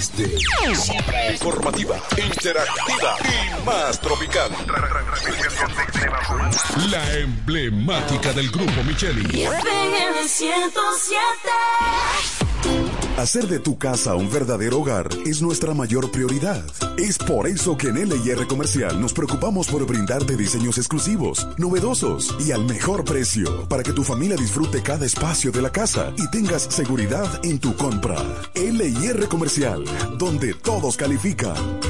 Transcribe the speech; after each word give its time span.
este. 0.00 0.26
Siempre 0.74 1.32
Informativa, 1.32 2.00
interactiva 2.16 3.16
y 3.22 3.66
más 3.66 4.00
tropical. 4.00 4.50
La 6.90 7.18
emblemática 7.18 8.32
del 8.32 8.50
grupo 8.50 8.82
Micheli. 8.84 9.42
FM 9.42 10.26
107. 10.26 11.20
Hacer 13.18 13.48
de 13.48 13.58
tu 13.58 13.76
casa 13.76 14.14
un 14.14 14.30
verdadero 14.30 14.78
hogar 14.78 15.08
es 15.26 15.42
nuestra 15.42 15.74
mayor 15.74 16.10
prioridad. 16.10 16.64
Es 16.96 17.18
por 17.18 17.46
eso 17.46 17.76
que 17.76 17.88
en 17.88 18.08
LIR 18.08 18.46
Comercial 18.46 18.98
nos 18.98 19.12
preocupamos 19.12 19.68
por 19.68 19.84
brindarte 19.86 20.36
diseños 20.36 20.78
exclusivos, 20.78 21.46
novedosos 21.58 22.34
y 22.40 22.52
al 22.52 22.64
mejor 22.64 23.04
precio 23.04 23.68
para 23.68 23.82
que 23.82 23.92
tu 23.92 24.04
familia 24.04 24.36
disfrute 24.36 24.82
cada 24.82 25.04
espacio 25.04 25.52
de 25.52 25.60
la 25.60 25.70
casa 25.70 26.14
y 26.16 26.30
tengas 26.30 26.62
seguridad 26.62 27.28
en 27.44 27.58
tu 27.58 27.76
compra. 27.76 28.16
LIR 28.88 29.28
Comercial, 29.28 29.84
donde 30.16 30.54
todos 30.54 30.96
califican. 30.96 31.89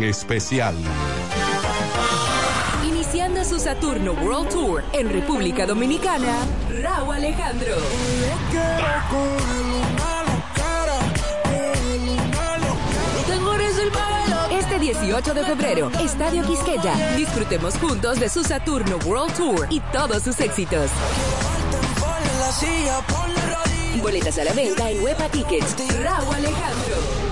Especial. 0.03 0.75
Iniciando 2.87 3.43
su 3.45 3.59
Saturno 3.59 4.13
World 4.13 4.49
Tour 4.49 4.83
en 4.93 5.09
República 5.09 5.65
Dominicana, 5.65 6.37
Raúl 6.81 7.15
Alejandro. 7.15 7.75
Este 14.51 14.79
18 14.79 15.33
de 15.33 15.43
febrero, 15.43 15.91
Estadio 15.99 16.43
Quisqueya. 16.45 17.15
Disfrutemos 17.15 17.75
juntos 17.77 18.19
de 18.19 18.29
su 18.29 18.43
Saturno 18.43 18.97
World 19.05 19.35
Tour 19.35 19.67
y 19.69 19.79
todos 19.91 20.23
sus 20.23 20.39
éxitos. 20.39 20.89
Boletas 24.01 24.39
a 24.39 24.43
la 24.45 24.53
venta 24.53 24.89
en 24.89 25.03
Huepa 25.03 25.29
Tickets. 25.29 25.75
Raúl 26.01 26.35
Alejandro. 26.35 27.31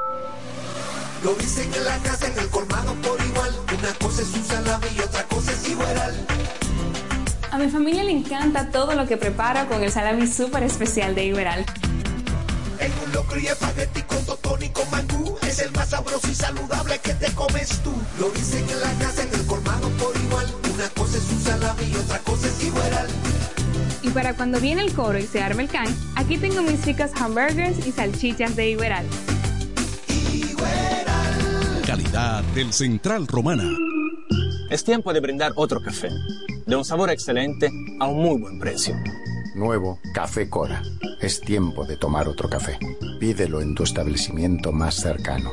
Lo 1.23 1.35
dicen 1.35 1.71
en 1.75 1.85
la 1.85 1.97
casa, 1.99 2.27
en 2.27 2.39
el 2.39 2.49
colmado 2.49 2.95
por 2.95 3.23
igual. 3.23 3.51
Una 3.77 3.93
cosa 3.99 4.23
es 4.23 4.33
un 4.33 4.43
salami 4.43 4.87
y 4.97 5.01
otra 5.01 5.23
cosa 5.27 5.51
es 5.51 5.69
igual. 5.69 6.27
A 7.51 7.57
mi 7.59 7.69
familia 7.69 8.03
le 8.03 8.11
encanta 8.11 8.71
todo 8.71 8.95
lo 8.95 9.05
que 9.05 9.17
prepara 9.17 9.67
con 9.67 9.83
el 9.83 9.91
salami 9.91 10.25
súper 10.25 10.63
especial 10.63 11.13
de 11.13 11.25
Iberal. 11.25 11.63
En 12.79 12.91
un 13.05 13.11
locro 13.13 13.39
y 13.39 13.45
espagueti 13.45 14.01
con 14.01 14.25
totón 14.25 14.63
y 14.63 14.69
con 14.69 14.89
mangú. 14.89 15.37
Es 15.43 15.59
el 15.59 15.71
más 15.73 15.89
sabroso 15.89 16.27
y 16.27 16.33
saludable 16.33 16.97
que 16.97 17.13
te 17.13 17.31
comes 17.33 17.69
tú. 17.83 17.93
Lo 18.19 18.31
dicen 18.31 18.67
en 18.67 18.79
la 18.79 18.91
casa, 18.93 19.21
en 19.21 19.31
el 19.31 19.45
colmado 19.45 19.89
por 19.99 20.15
igual. 20.17 20.47
Una 20.73 20.89
cosa 20.89 21.17
es 21.17 21.29
un 21.31 21.41
salami 21.43 21.83
y 21.83 21.95
otra 21.97 22.17
cosa 22.19 22.47
es 22.47 22.63
igual. 22.63 23.07
Y 24.01 24.09
para 24.09 24.33
cuando 24.33 24.59
viene 24.59 24.81
el 24.81 24.91
coro 24.93 25.19
y 25.19 25.27
se 25.27 25.43
arma 25.43 25.61
el 25.61 25.69
can, 25.69 25.87
aquí 26.15 26.39
tengo 26.39 26.63
mis 26.63 26.83
ricos 26.83 27.11
hamburgers 27.15 27.85
y 27.85 27.91
salchichas 27.91 28.55
de 28.55 28.71
Iberal. 28.71 29.05
Calidad 32.01 32.43
del 32.55 32.73
Central 32.73 33.27
Romana. 33.27 33.69
Es 34.71 34.83
tiempo 34.83 35.13
de 35.13 35.19
brindar 35.19 35.51
otro 35.55 35.81
café, 35.83 36.09
de 36.65 36.75
un 36.75 36.83
sabor 36.83 37.11
excelente 37.11 37.69
a 37.99 38.07
un 38.07 38.23
muy 38.23 38.41
buen 38.41 38.59
precio. 38.59 38.95
Nuevo 39.53 39.99
Café 40.11 40.49
Cora. 40.49 40.81
Es 41.19 41.41
tiempo 41.41 41.85
de 41.85 41.97
tomar 41.97 42.27
otro 42.27 42.49
café. 42.49 42.79
Pídelo 43.19 43.61
en 43.61 43.75
tu 43.75 43.83
establecimiento 43.83 44.71
más 44.71 44.95
cercano. 44.95 45.51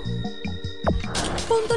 Punto 1.47 1.77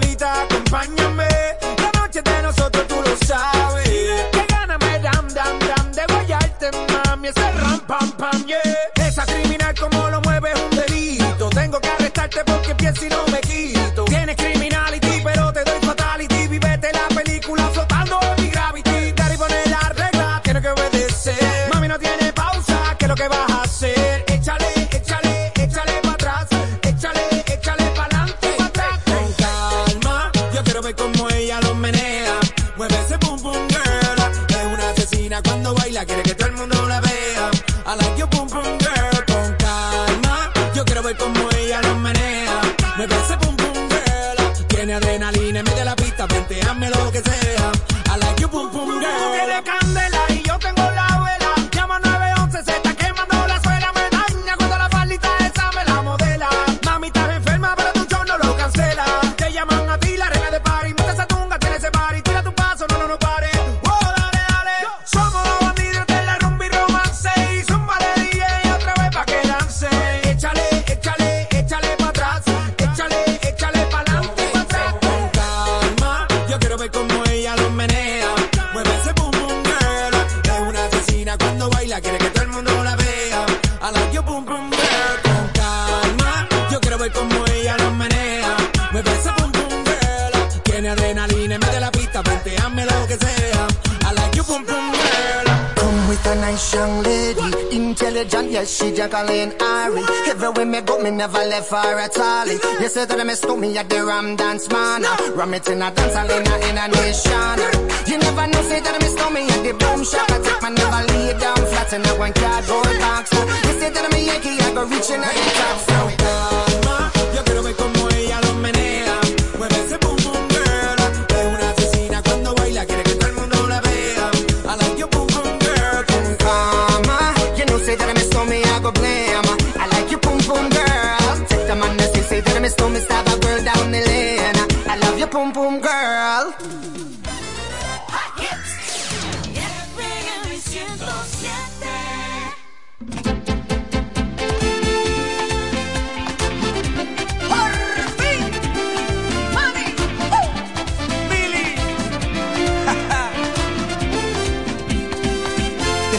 solita, 0.00 0.42
acompáñame. 0.42 1.28
La 1.78 2.00
noche 2.00 2.22
de 2.22 2.42
nosotros 2.42 2.86
tú 2.86 2.96
lo 2.96 3.16
sabes. 3.26 3.88
Que 4.32 4.46
gana 4.48 4.78
me 4.78 4.98
dam 5.00 5.28
dam 5.28 5.58
dam 5.58 5.92
de 5.92 6.02
guayarte, 6.12 6.70
mami. 6.92 7.28
Ese 7.28 7.52
ram 7.52 7.80
pam 7.80 8.10
pam, 8.12 8.46
yeah. 8.46 9.06
Esa 9.06 9.24
criminal 9.26 9.74
como 9.78 10.08
lo 10.10 10.20
me 101.10 101.16
never 101.16 101.38
left 101.38 101.70
her 101.70 101.98
at 101.98 102.18
all. 102.18 102.46
You 102.46 102.88
said 102.88 103.08
that 103.08 103.20
I 103.20 103.24
miss 103.24 103.44
me 103.44 103.76
at 103.78 103.88
the 103.88 104.04
Ram 104.04 104.36
Dance 104.36 104.68
Man. 104.68 105.02
Ram 105.34 105.54
it 105.54 105.68
in 105.68 105.82
a 105.82 105.90
dance 105.90 106.14
hall 106.14 106.30
in 106.30 106.46
a, 106.46 106.54
in 106.68 106.78
a 106.78 106.88
nation. 106.88 107.58
You 108.06 108.18
never 108.18 108.46
know, 108.46 108.62
say 108.62 108.80
that 108.80 108.94
I 108.94 108.98
miss 108.98 109.14
me 109.32 109.42
at 109.48 109.62
the 109.64 109.72
Boom 109.72 110.04
Shop. 110.04 110.30
I 110.30 110.38
take 110.40 110.62
my 110.62 110.70
never 110.70 111.02
lay 111.12 111.38
down 111.38 111.58
heart 111.72 111.92
in 111.92 112.04
a 112.04 112.12
one 112.18 112.32
cardboard 112.32 112.98
box. 113.00 113.32
You 113.32 113.74
said 113.80 113.94
that 113.94 114.04
I'm 114.04 114.14
a 114.14 114.18
Yankee, 114.18 114.60
I 114.60 114.74
go 114.74 114.84
reaching 114.84 115.22
out 115.22 115.34
the 115.34 115.50
top. 115.56 115.78
So 115.88 116.67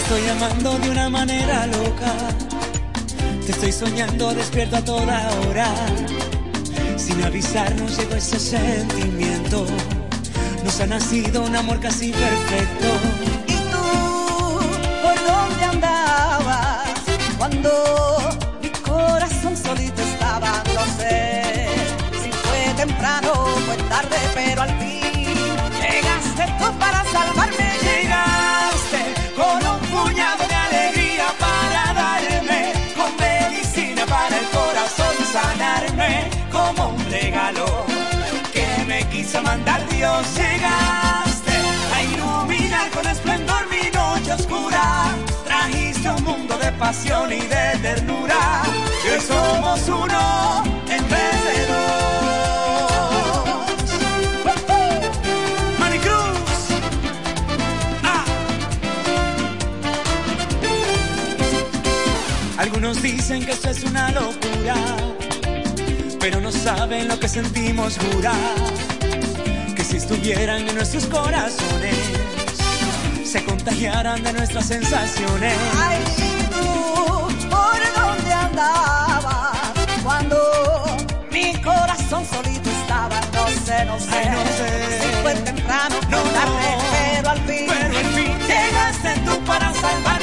estoy 0.10 0.28
amando 0.28 0.80
de 0.80 0.90
una 0.90 1.08
manera 1.08 1.68
loca. 1.68 2.12
Te 3.46 3.52
estoy 3.52 3.72
soñando 3.72 4.34
despierto 4.34 4.78
a 4.78 4.82
toda 4.82 5.30
hora. 5.38 5.68
Sin 6.98 7.24
avisarnos 7.24 7.96
llegó 7.96 8.16
ese 8.16 8.40
sentimiento. 8.40 9.68
Nos 10.64 10.82
ha 10.82 10.88
nacido 10.88 11.44
un 11.44 11.56
amor 11.56 11.80
casi 11.80 12.12
perfecto. 12.12 12.88
¿Y 13.46 13.54
tú 13.72 14.60
por 15.04 15.16
dónde 15.30 15.64
andabas 15.66 16.90
cuando 17.38 17.70
mi 18.64 18.70
corazón 18.70 19.56
solito 19.56 20.02
estaba? 20.02 20.64
No 20.74 20.86
sé 20.98 21.68
si 22.24 22.32
fue 22.32 22.74
temprano 22.76 23.32
o 23.32 23.46
fue 23.60 23.78
tarde, 23.90 24.18
pero 24.34 24.64
al 24.64 24.80
fin 24.80 24.89
quiso 39.30 39.44
mandar 39.44 39.88
Dios. 39.90 40.26
Llegaste 40.36 41.52
a 41.94 42.04
iluminar 42.04 42.90
con 42.90 43.06
esplendor 43.06 43.68
mi 43.70 43.90
noche 43.92 44.34
oscura, 44.34 45.16
trajiste 45.46 46.10
un 46.10 46.24
mundo 46.24 46.58
de 46.58 46.72
pasión 46.74 47.32
y 47.32 47.42
de 47.42 47.78
ternura, 47.82 48.64
que 49.04 49.12
hoy 49.14 49.22
somos 49.22 49.88
uno 49.88 50.64
en 50.90 51.10
vez 51.10 51.44
de 51.48 51.66
dos. 51.68 52.10
Manicruz. 55.80 56.40
Algunos 62.58 63.02
dicen 63.04 63.46
que 63.46 63.52
esto 63.52 63.70
es 63.70 63.84
una 63.84 64.10
locura, 64.12 64.76
pero 66.20 66.42
no 66.42 66.52
saben 66.52 67.08
lo 67.08 67.20
que 67.20 67.28
sentimos 67.28 68.00
jurar. 68.00 68.89
Si 69.90 69.98
estuvieran 69.98 70.68
en 70.70 70.76
nuestros 70.76 71.06
corazones, 71.08 71.96
se 73.24 73.44
contagiaran 73.44 74.22
de 74.24 74.34
nuestras 74.34 74.68
sensaciones. 74.68 75.54
Ay, 75.80 75.98
tú, 76.52 77.48
¿por 77.50 77.80
dónde 77.96 78.34
andabas? 78.34 79.58
Cuando 80.04 80.38
mi 81.32 81.54
corazón 81.62 82.24
solito 82.26 82.70
estaba, 82.70 83.20
no 83.34 83.48
sé, 83.66 83.86
no 83.86 84.00
sé, 84.00 84.10
Ay, 84.12 84.30
no 84.30 84.44
sé. 84.58 85.02
si 85.02 85.22
fue 85.24 85.34
temprano, 85.36 85.96
no, 86.10 86.22
tarde, 86.22 86.78
pero 86.92 87.30
al 87.32 87.40
fin, 87.48 87.66
Pero 87.68 87.98
al 87.98 88.06
fin 88.14 88.38
llegaste 88.48 89.20
tú 89.26 89.44
para 89.46 89.74
salvarme, 89.74 90.19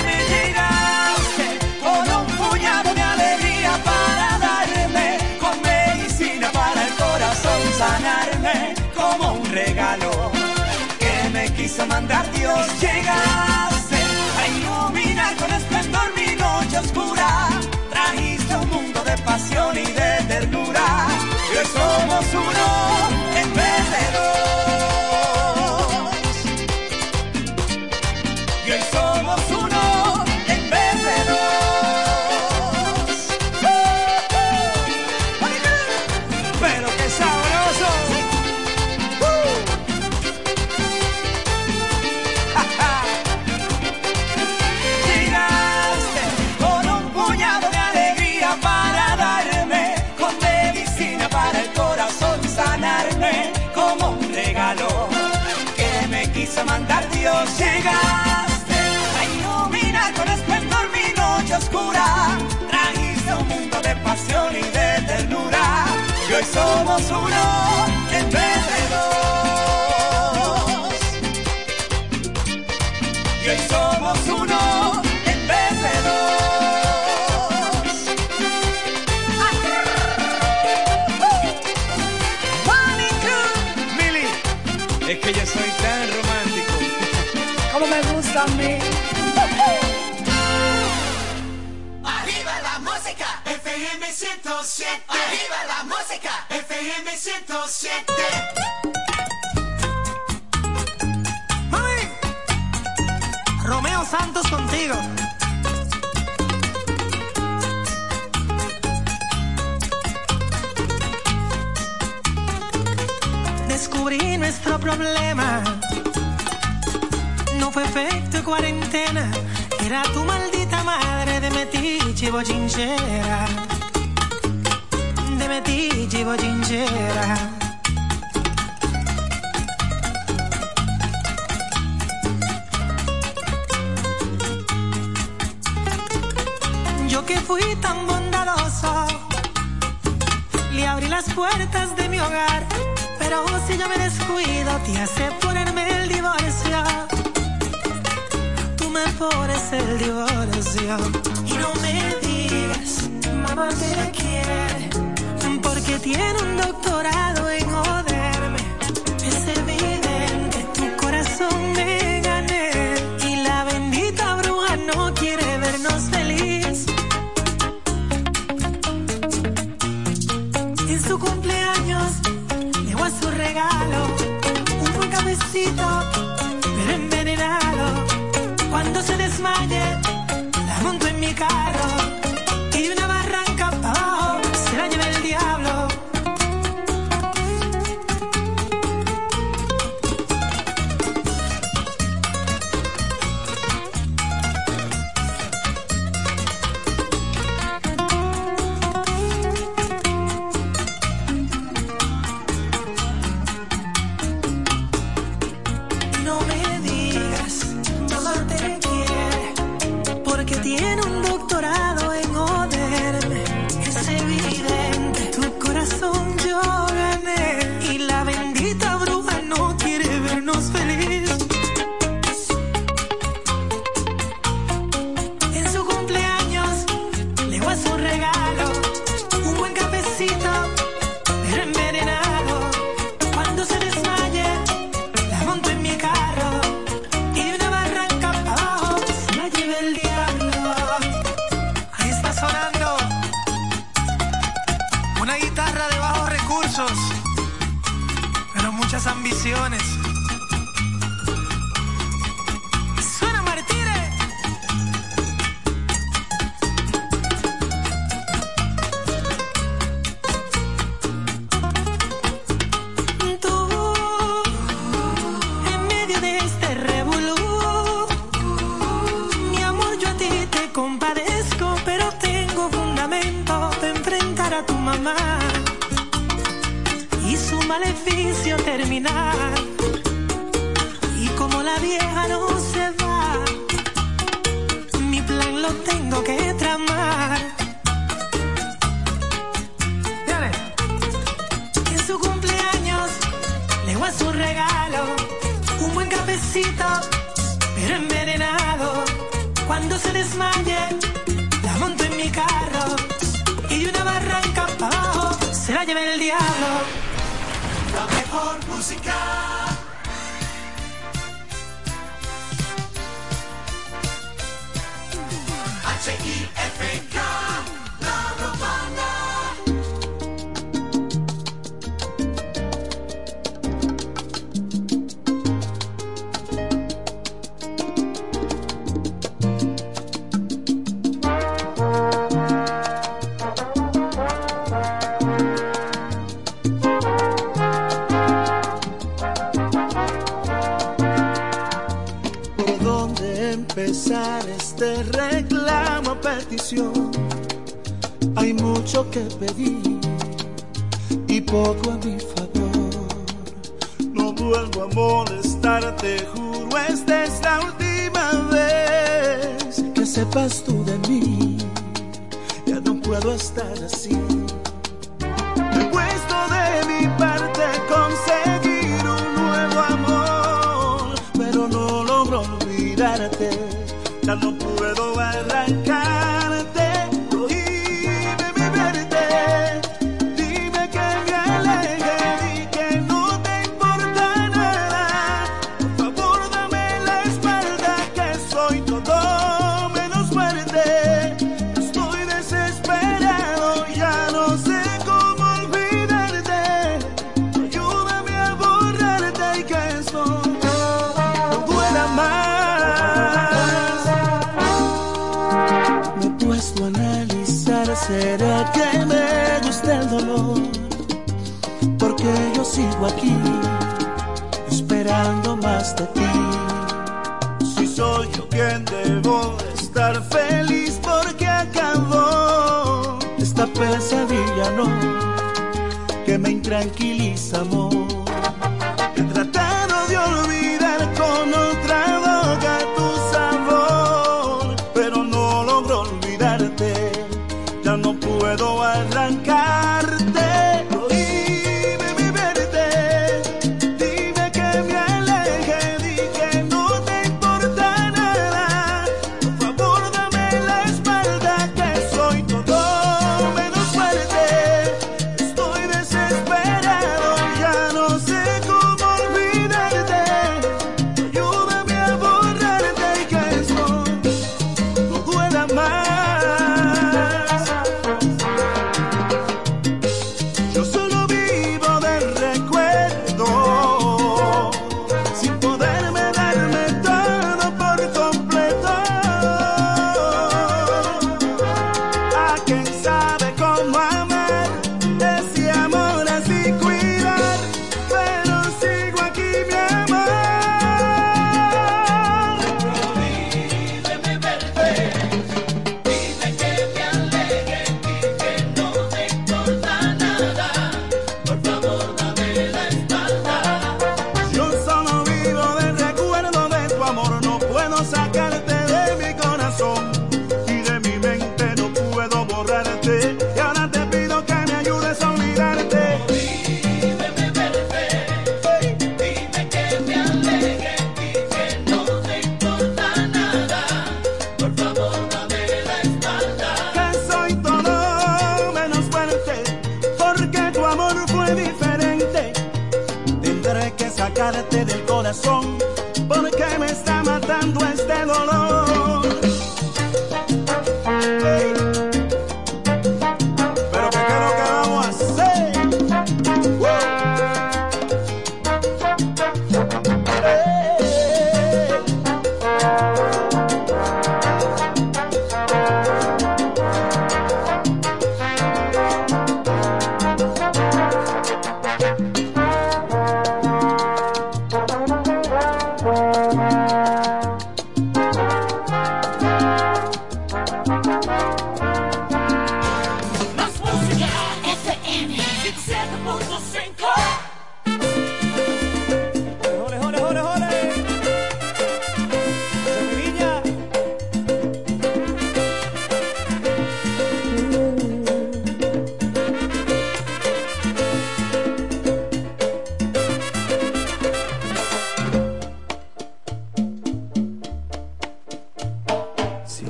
quiso 11.67 11.85
mandar 11.87 12.31
Dios. 12.31 12.65
Llegaste 12.81 14.01
a 14.41 14.43
iluminar 14.57 15.37
con 15.37 15.53
esplendor 15.53 16.13
mi 16.15 16.37
noche 16.37 16.79
oscura, 16.79 17.49
trajiste 17.91 18.55
un 18.55 18.71
mundo 18.71 19.03
de 19.03 19.17
pasión 19.19 19.77
y 19.77 19.87
de 20.01 20.11
ternura, 20.29 21.09
y 21.53 21.67
somos 21.67 22.25
uno 22.35 23.41
en 23.41 23.55
vez. 23.55 23.77
Llegaste. 57.59 58.81
A 59.19 59.25
iluminar 59.25 60.13
con 60.15 60.29
esplendor 60.29 60.91
mi 60.93 61.13
noche 61.17 61.55
oscura, 61.55 62.39
trajiste 62.69 63.33
un 63.35 63.49
mundo 63.49 63.81
de 63.81 63.97
pasión 63.97 64.55
y 64.55 64.63
de 64.63 65.03
ternura, 65.07 65.87
y 66.29 66.33
hoy 66.35 66.45
somos 66.53 67.03
uno 67.11 67.86
FM107. 97.05 98.57
Romeo 103.65 104.05
Santos 104.05 104.47
contigo. 104.49 104.95
Descubrí 113.69 114.39
nuestro 114.39 114.79
problema. 114.79 115.63
No 117.59 117.71
fue 117.71 117.85
efecto 117.85 118.43
cuarentena. 118.43 119.31
Era 119.85 120.03
tu 120.15 120.25
maldita 120.25 120.83
madre 120.85 121.41
de 121.41 121.51
metiche 121.51 122.31
bochinchera 122.31 123.47
metiche 125.49 126.21
y 126.21 126.25
bochinchera. 126.25 127.51
Yo 137.09 137.25
que 137.25 137.39
fui 137.41 137.63
tan 137.81 138.07
bondadoso, 138.07 139.07
le 140.73 140.87
abrí 140.87 141.09
las 141.09 141.25
puertas 141.33 141.97
de 141.97 142.09
mi 142.09 142.19
hogar, 142.21 142.65
pero 143.19 143.45
si 143.67 143.79
yo 143.79 143.89
me 143.89 143.99
descuido, 143.99 144.73
te 144.85 144.99
hace 145.01 145.31
ponerme 145.41 145.89
el 145.89 146.09
divorcio. 146.09 146.79
Tú 148.77 148.91
me 148.91 149.07
pones 149.19 149.73
el 149.73 149.99
divorcio 149.99 150.97
y 151.47 151.53
no 151.63 151.75
me 151.83 152.15
digas, 152.27 153.09
mamá 153.47 153.69
te 153.69 154.11
quiere, 154.11 154.91
tiene 156.01 156.35
un 156.43 156.57
doctorado 156.57 157.51
en 157.51 157.65
joderme. 157.65 158.59
Es 159.25 159.49
evidente, 159.59 160.67
tu 160.75 160.97
corazón 160.97 161.73
me 161.73 162.21
gané. 162.21 162.95
Y 163.29 163.37
la 163.37 163.65
bendita 163.65 164.35
bruja 164.37 164.77
no 164.77 165.15
quiere 165.15 165.59
vernos 165.59 166.03
feliz. 166.11 166.87
En 170.89 171.03
su 171.03 171.19
cumpleaños, 171.19 172.13
llegó 172.87 173.05
a 173.05 173.11
su 173.11 173.31
regalo 173.31 174.07
un 174.81 174.93
buen 174.97 175.11
cabecito. 175.11 176.16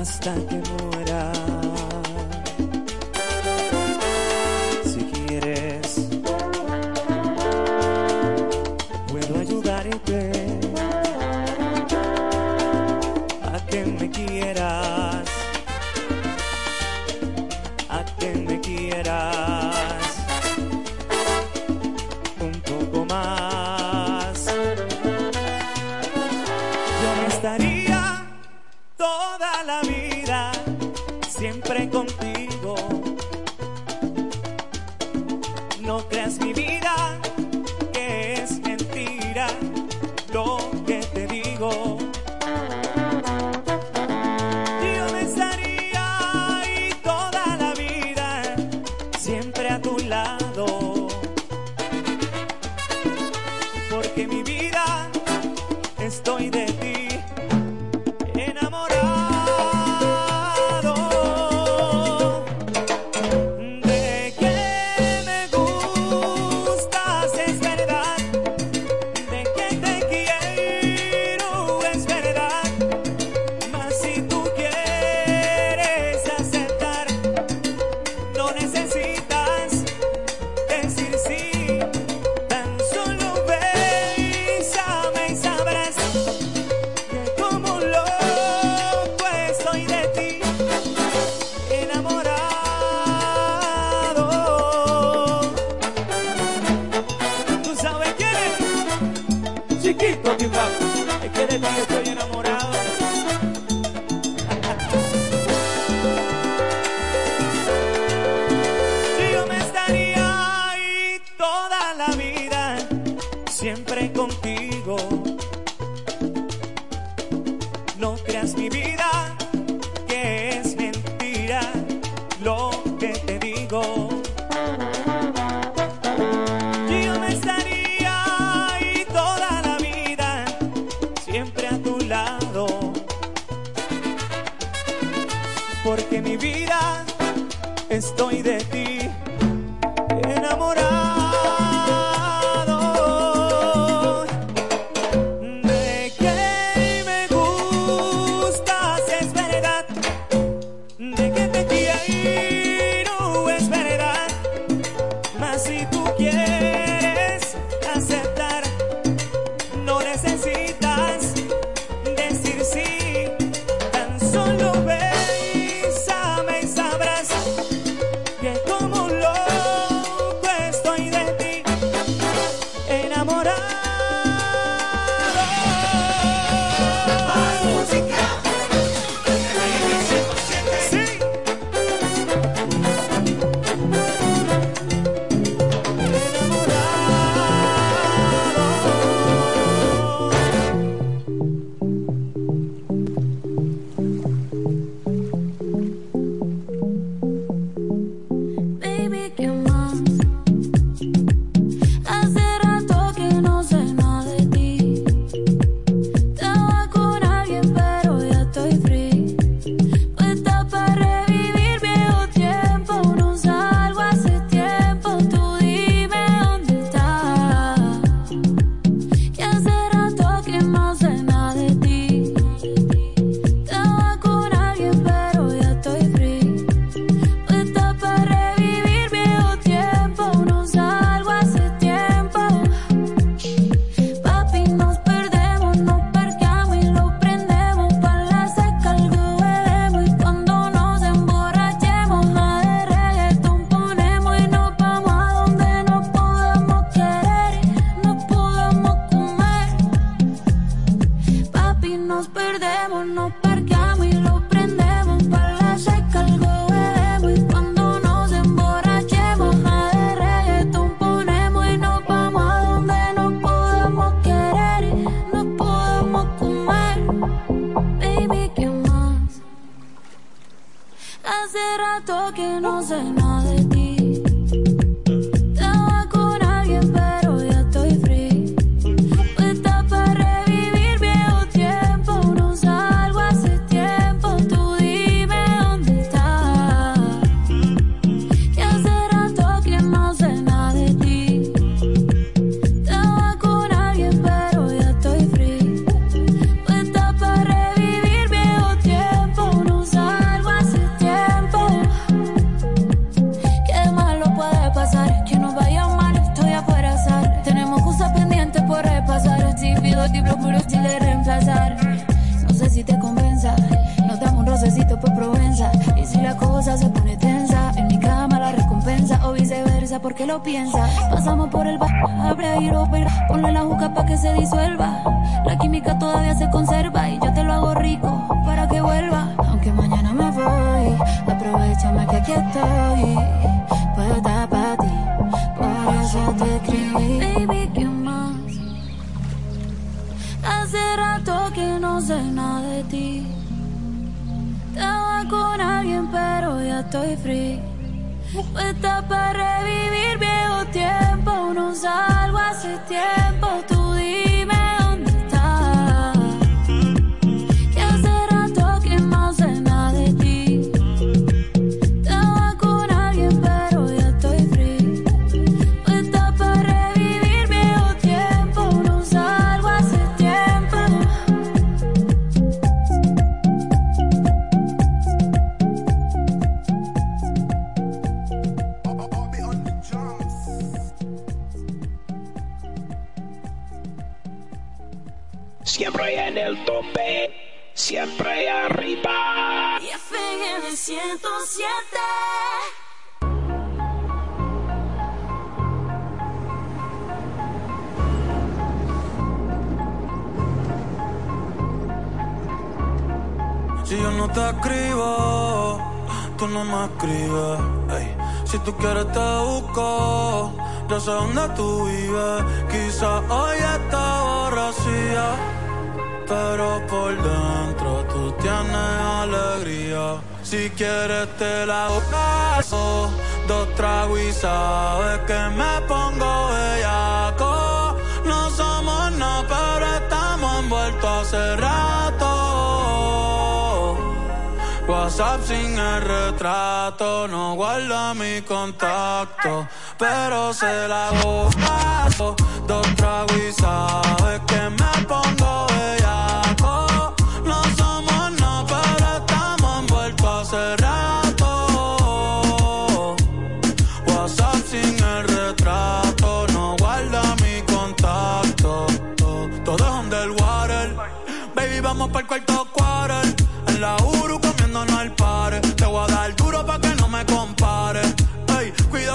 Hasta 0.00 0.34
que 0.46 0.62
muera. 0.70 1.59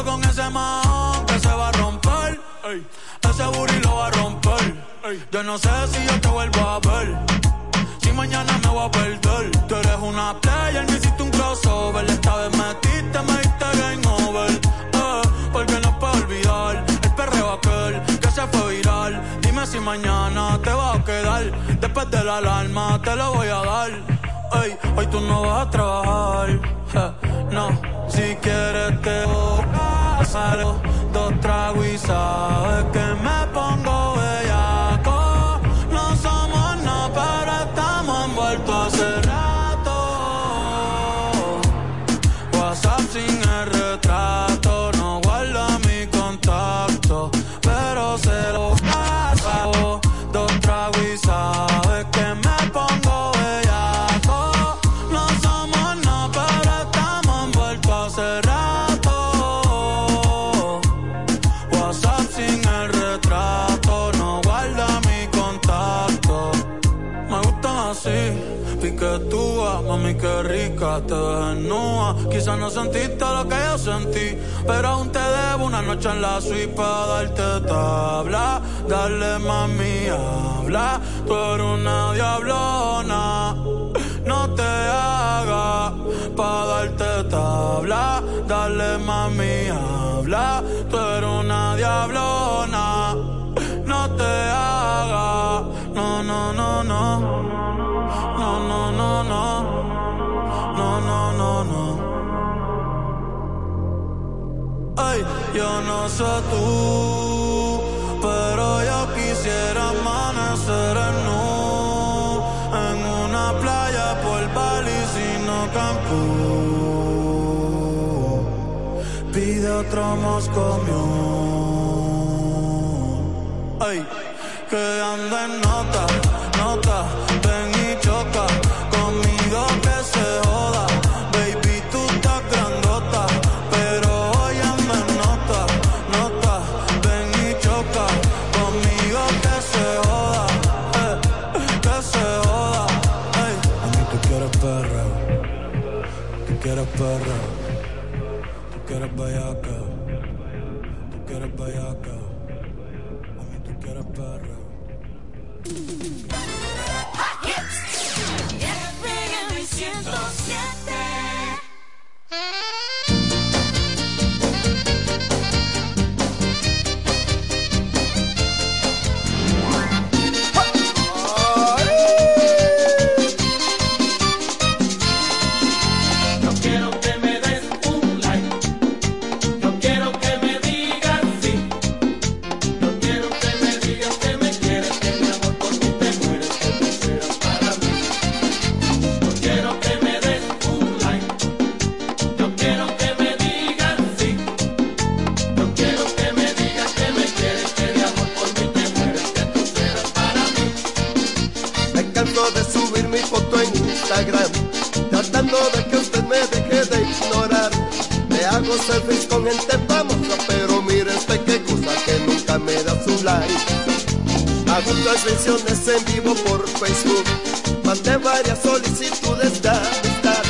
con 0.03 0.23
ese 0.23 0.49
man 0.49 1.25
que 1.27 1.39
se 1.39 1.47
va 1.47 1.69
a 1.69 1.71
romper. 1.73 2.39
Ey. 2.65 2.85
Ese 3.29 3.45
booty 3.45 3.79
lo 3.83 3.95
va 3.95 4.07
a 4.07 4.11
romper. 4.11 4.75
Ey. 5.05 5.23
Yo 5.31 5.43
no 5.43 5.57
sé 5.57 5.69
si 5.91 6.05
yo 6.05 6.19
te 6.19 6.27
vuelvo 6.27 6.61
a 6.61 6.79
ver. 6.79 7.17
Si 8.01 8.11
mañana 8.11 8.57
me 8.63 8.69
voy 8.69 8.85
a 8.85 8.91
perder. 8.91 9.51
Tú 9.67 9.75
eres 9.75 9.97
una 10.01 10.39
player, 10.41 10.85
me 10.87 10.97
hiciste 10.97 11.23
un 11.23 11.31
crossover. 11.31 12.05
Esta 12.09 12.35
vez 12.35 12.57
metiste, 12.57 13.21
me 13.21 13.37
diste 13.37 13.65
game 13.79 14.07
over. 14.07 14.51
Eh, 14.51 15.21
porque 15.53 15.79
no 15.79 15.99
puedo 15.99 16.13
olvidar 16.13 16.83
el 17.03 17.11
perreo 17.15 17.51
aquel 17.53 18.01
que 18.19 18.31
se 18.31 18.41
fue 18.47 18.75
viral. 18.75 19.21
Dime 19.41 19.65
si 19.65 19.79
mañana 19.79 20.59
te 20.63 20.71
vas 20.71 20.99
a 20.99 21.03
quedar. 21.03 21.43
Después 21.79 22.09
de 22.11 22.23
la 22.23 22.37
alarma 22.37 23.01
te 23.01 23.15
lo 23.15 23.33
voy 23.33 23.47
a 23.47 23.61
dar. 23.63 23.91
Ey, 24.63 24.77
hoy 24.95 25.07
tú 25.07 25.21
no 25.21 25.43
vas 25.43 25.67
a 25.67 25.69
trabajar. 25.69 26.49
Eh, 26.49 27.11
no, 27.51 27.69
si 28.07 28.35
quieres 28.41 29.01
te 29.01 29.25
voy 29.25 29.84
pájaro, 30.35 30.75
dos 31.13 31.39
tragos 31.39 31.87
y 31.87 31.97
que 32.91 33.05
me 33.23 33.44
te 71.01 71.15
desnuda. 71.15 72.15
Quizás 72.29 72.57
no 72.57 72.69
sentiste 72.69 73.25
lo 73.25 73.47
que 73.47 73.55
yo 73.55 73.77
sentí, 73.77 74.37
pero 74.65 74.87
aún 74.87 75.11
te 75.11 75.19
debo 75.19 75.65
una 75.65 75.81
noche 75.81 76.09
en 76.09 76.21
la 76.21 76.41
suite 76.41 76.69
para 76.69 77.05
darte 77.07 77.67
tabla. 77.67 78.61
Dale 78.87 79.39
mami, 79.39 80.07
habla. 80.09 80.99
Tú 81.25 81.33
eres 81.35 81.65
una 81.65 82.13
diablona, 82.13 83.55
no 84.25 84.49
te 84.55 84.63
hagas 84.63 85.93
para 86.35 86.65
darte 86.65 87.29
tabla. 87.29 88.23
Dale 88.47 88.97
mami, 88.99 89.67
habla. 89.69 90.63
Tú 90.89 90.97
eres 90.97 91.29
una 91.29 91.75
diablona, 91.75 93.15
no 93.85 94.09
te 94.15 94.23
hagas 94.23 95.74
no, 95.95 96.21
no, 96.21 96.51
no, 96.51 96.83
no. 96.83 97.03
No, 98.39 98.59
no, 98.69 98.91
no, 98.91 99.23
no. 99.23 99.45
No, 100.77 100.99
no, 101.09 101.19
no, 101.39 101.63
no. 101.71 101.83
Ay, 104.97 105.19
yo 105.53 105.81
no 105.89 106.09
sé 106.09 106.31
tú, 106.51 107.79
pero 108.21 108.65
yo 108.89 108.99
quisiera 109.15 109.83
amanecer 109.95 110.97
en 111.07 111.15
nu, 111.27 111.41
en 112.87 112.97
una 113.23 113.45
playa 113.61 114.07
por 114.25 114.41
Bali, 114.53 114.99
sino 115.15 115.55
Cancún. 115.77 116.35
Pide 119.31 119.69
otro 119.71 120.03
moscomión. 120.17 121.05
Ay 123.79 124.24
que 124.75 125.01
ando 125.01 125.37
en 125.39 125.61
nota, 125.61 126.05
nota. 126.57 127.24
Instagram, 204.05 204.51
tratando 205.09 205.57
de 205.73 205.83
que 205.85 205.97
usted 205.97 206.23
me 206.25 206.37
deje 206.37 206.85
de 206.85 207.01
ignorar. 207.01 207.71
Me 208.29 208.45
hago 208.45 208.77
selfies 208.77 209.25
con 209.25 209.43
gente 209.43 209.77
famosa, 209.87 210.37
pero 210.47 210.81
mírense 210.83 211.41
qué 211.43 211.59
cosa 211.63 211.91
que 212.05 212.19
nunca 212.27 212.59
me 212.59 212.75
da 212.83 212.93
su 213.03 213.23
like. 213.23 213.53
Hago 214.69 214.91
transmisiones 215.03 215.87
en 215.87 216.05
vivo 216.13 216.35
por 216.45 216.67
Facebook, 216.69 217.25
mandé 217.83 218.17
varias 218.17 218.61
solicitudes 218.61 219.61
de 219.63 219.69
amistad. 219.69 220.43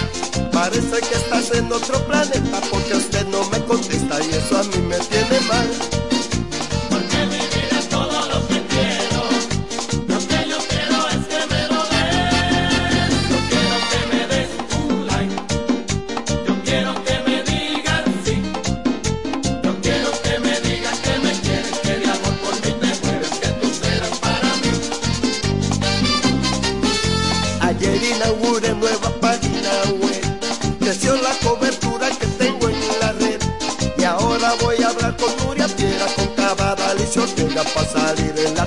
Parece 0.51 0.99
que 1.07 1.15
estás 1.15 1.51
en 1.51 1.71
otro 1.71 1.97
planeta 2.07 2.59
porque 2.69 2.95
usted 2.95 3.25
no 3.27 3.49
me 3.51 3.63
contesta 3.63 4.19
y 4.21 4.35
eso 4.35 4.57
a 4.57 4.63
mí 4.63 4.79
me 4.89 4.97
tiene 4.99 5.39
mal. 5.47 6.04
para 37.73 37.87
salir 37.87 38.33
en 38.37 38.55
la 38.55 38.64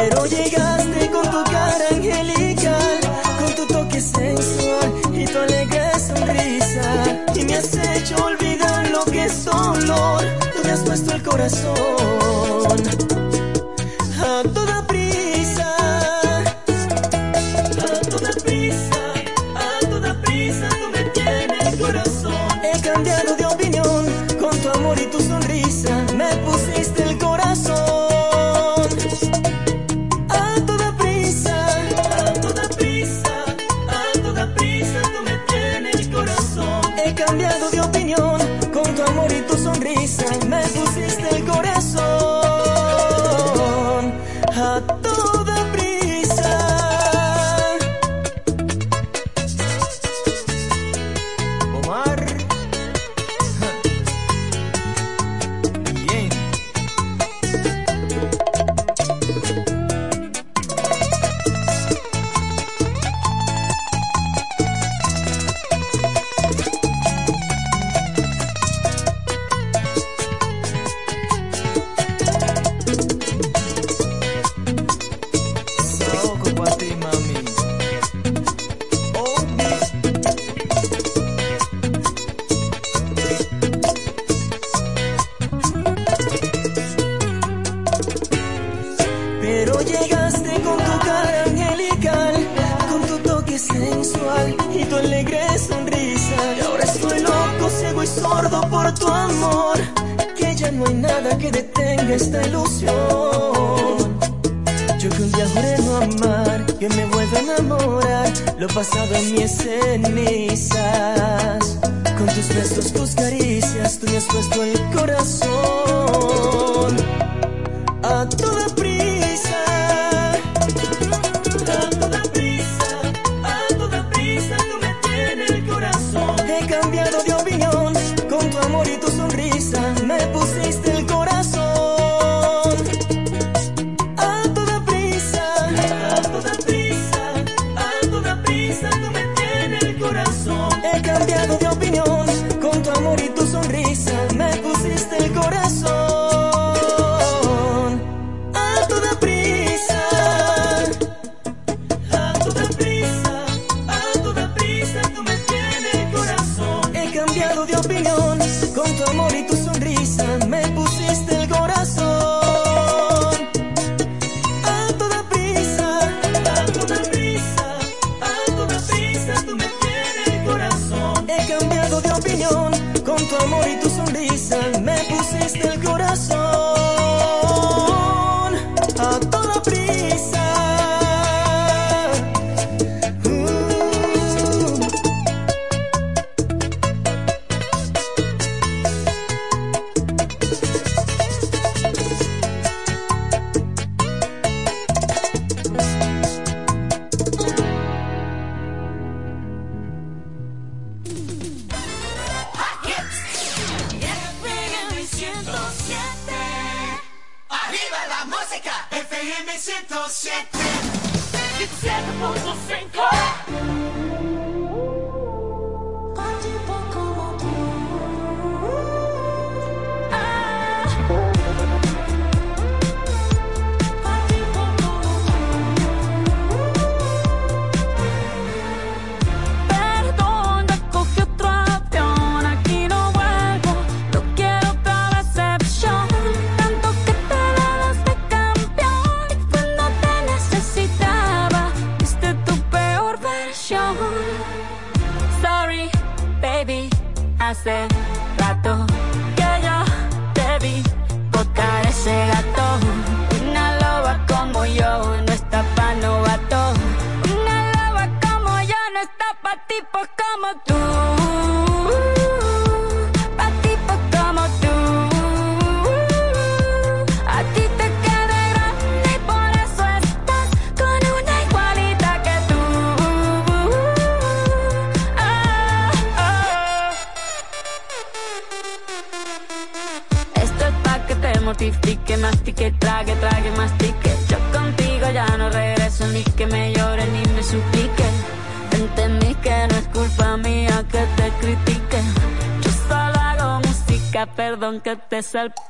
Pero 0.00 0.24
llegaste 0.24 1.10
con 1.10 1.30
tu 1.30 1.44
cara 1.50 1.84
angelical, 1.90 3.00
con 3.38 3.54
tu 3.54 3.66
toque 3.66 4.00
sensual 4.00 4.92
y 5.12 5.26
tu 5.26 5.38
alegre 5.38 5.90
sonrisa. 6.00 7.24
Y 7.34 7.44
me 7.44 7.56
has 7.56 7.74
hecho 7.74 8.16
olvidar 8.24 8.88
lo 8.88 9.04
que 9.04 9.24
es 9.24 9.44
dolor, 9.44 10.22
tú 10.56 10.64
me 10.64 10.70
has 10.72 10.80
puesto 10.80 11.12
el 11.12 11.22
corazón. 11.22 12.80
A 14.24 14.42
yourself. 295.20 295.69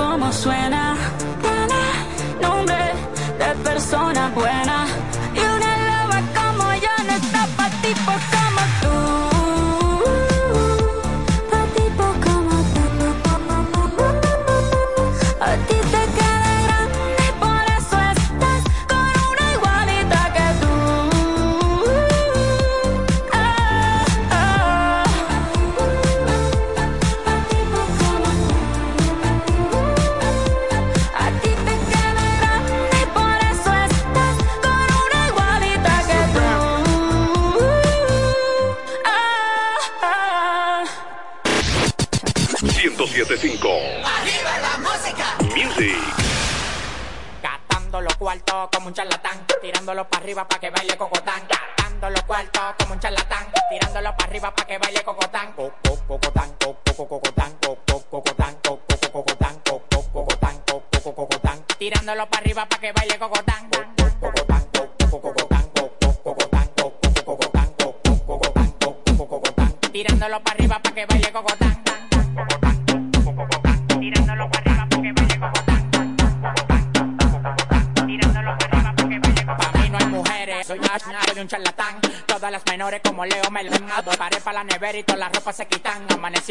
cómo 0.00 0.32
suena. 0.32 0.96
Nombre 2.40 2.82
de 3.38 3.50
persona 3.62 4.30
buena. 4.34 4.99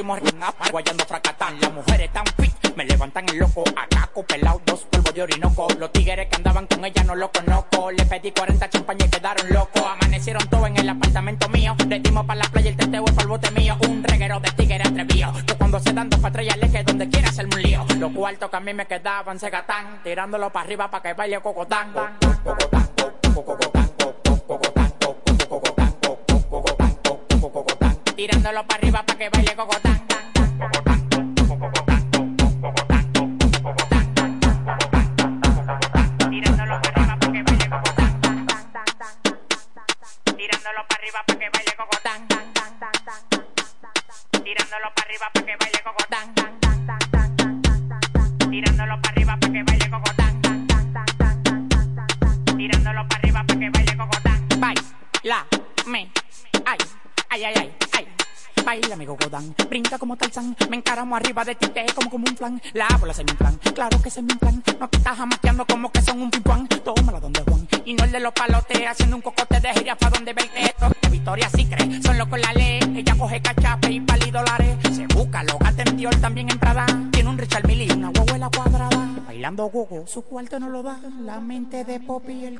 Amanecimos 0.10 0.72
guayando 0.72 1.06
fracatán. 1.06 1.60
Las 1.62 1.72
mujeres 1.72 2.12
tan 2.12 2.26
fit, 2.38 2.76
me 2.76 2.84
levantan 2.84 3.30
el 3.30 3.38
loco. 3.38 3.64
Acá 3.76 4.10
pelado, 4.28 4.60
dos 4.66 4.82
polvos 4.90 5.14
de 5.14 5.22
orinoco. 5.22 5.68
Los 5.78 5.92
tigres 5.92 6.28
que 6.28 6.36
andaban 6.36 6.66
con 6.66 6.84
ella 6.84 7.04
no 7.04 7.16
lo 7.16 7.32
conozco. 7.32 7.92
Le 7.92 8.06
pedí 8.06 8.32
40 8.32 8.70
champañas 8.70 9.08
y 9.08 9.12
quedaron 9.12 9.50
locos. 9.54 9.84
Amanecieron 9.86 10.48
todos 10.50 10.68
en 10.68 10.78
el 10.78 10.90
apartamento 10.90 11.48
mío. 11.50 11.76
Le 11.88 12.00
dimos 12.00 12.26
para 12.26 12.40
la 12.40 12.50
playa 12.50 12.70
el 12.70 12.76
teteo 12.76 13.06
para 13.06 13.22
el 13.22 13.28
bote 13.28 13.52
mío. 13.52 13.78
Un 13.88 14.04
reguero 14.04 14.40
de 14.40 14.52
tigres 14.52 14.88
atrevido. 14.88 15.32
Que 15.46 15.54
cuando 15.56 15.80
se 15.80 15.94
dan 15.94 16.10
dos 16.10 16.20
patrullas 16.20 16.58
le 16.58 16.72
que 16.72 16.84
donde 16.84 17.08
quiera 17.08 17.30
hacerme 17.30 17.56
un 17.56 17.62
lío. 17.62 17.86
Los 18.00 18.12
cuartos 18.14 18.50
que 18.50 18.58
a 18.58 18.60
mí 18.60 18.74
me 18.74 18.88
quedaban 18.88 19.40
se 19.40 19.50
gatán. 19.50 20.02
Tirándolo 20.04 20.50
para 20.52 20.66
arriba 20.66 20.90
para 20.90 21.04
que 21.04 21.14
baile 21.14 21.40
cocotán. 21.40 21.94
Tirándolo 28.20 28.66
para 28.66 28.80
arriba 28.80 29.02
para 29.06 29.18
que 29.18 29.30
baile 29.30 29.56
cocotán. 29.56 30.09
Brinca 59.90 59.98
como 59.98 60.18
Tarzán, 60.18 60.56
me 60.70 60.78
encaramo 60.78 61.16
arriba 61.16 61.44
de 61.44 61.56
ti, 61.56 61.68
te 61.70 61.84
como 61.96 62.12
como 62.12 62.26
un 62.30 62.36
plan, 62.36 62.62
la 62.74 62.88
bola 63.00 63.12
se 63.12 63.24
me 63.24 63.34
plan, 63.34 63.58
claro 63.74 64.00
que 64.00 64.12
se 64.12 64.22
me 64.22 64.36
plan, 64.36 64.62
no 64.80 64.88
te 64.88 64.98
estás 64.98 65.18
jamaqueando 65.18 65.66
como 65.66 65.92
que 65.92 66.00
son 66.04 66.22
un 66.22 66.30
pimpán, 66.30 66.68
tómala 66.68 67.20
donde 67.20 67.42
Juan, 67.42 67.68
y 67.86 67.96
no 67.96 68.04
el 68.04 68.12
de 68.12 68.20
los 68.20 68.32
palotes, 68.34 68.86
haciendo 68.88 69.16
un 69.16 69.24
cocote 69.24 69.60
de 69.60 69.74
gira 69.74 69.96
pa' 69.96 70.12
donde 70.12 70.34
ve 70.34 70.48
esto, 70.58 70.90
de 71.02 71.10
Victoria 71.10 71.50
sí 71.50 71.66
cree, 71.66 72.04
son 72.04 72.20
locos 72.20 72.40
la 72.40 72.54
ley, 72.54 72.80
ella 72.98 73.16
coge 73.18 73.42
cachape 73.42 73.92
y 73.92 74.00
pali 74.02 74.30
dólares, 74.30 74.78
se 74.92 75.08
busca, 75.08 75.42
lo 75.42 75.58
gasta 75.58 75.82
en 75.82 75.98
Dior, 75.98 76.16
también 76.18 76.52
en 76.52 76.60
Prada, 76.60 76.86
tiene 77.12 77.28
un 77.28 77.40
Richard 77.40 77.66
Mille 77.66 77.92
una 77.92 78.12
huevuela 78.12 78.48
cuadrada, 78.56 79.08
bailando 79.26 79.66
gogo, 79.72 80.06
su 80.06 80.22
cuarto 80.22 80.60
no 80.60 80.70
lo 80.70 80.84
da, 80.84 81.00
la 81.22 81.40
mente 81.40 81.84
de 81.84 82.00
Poppy 82.00 82.46
el 82.46 82.60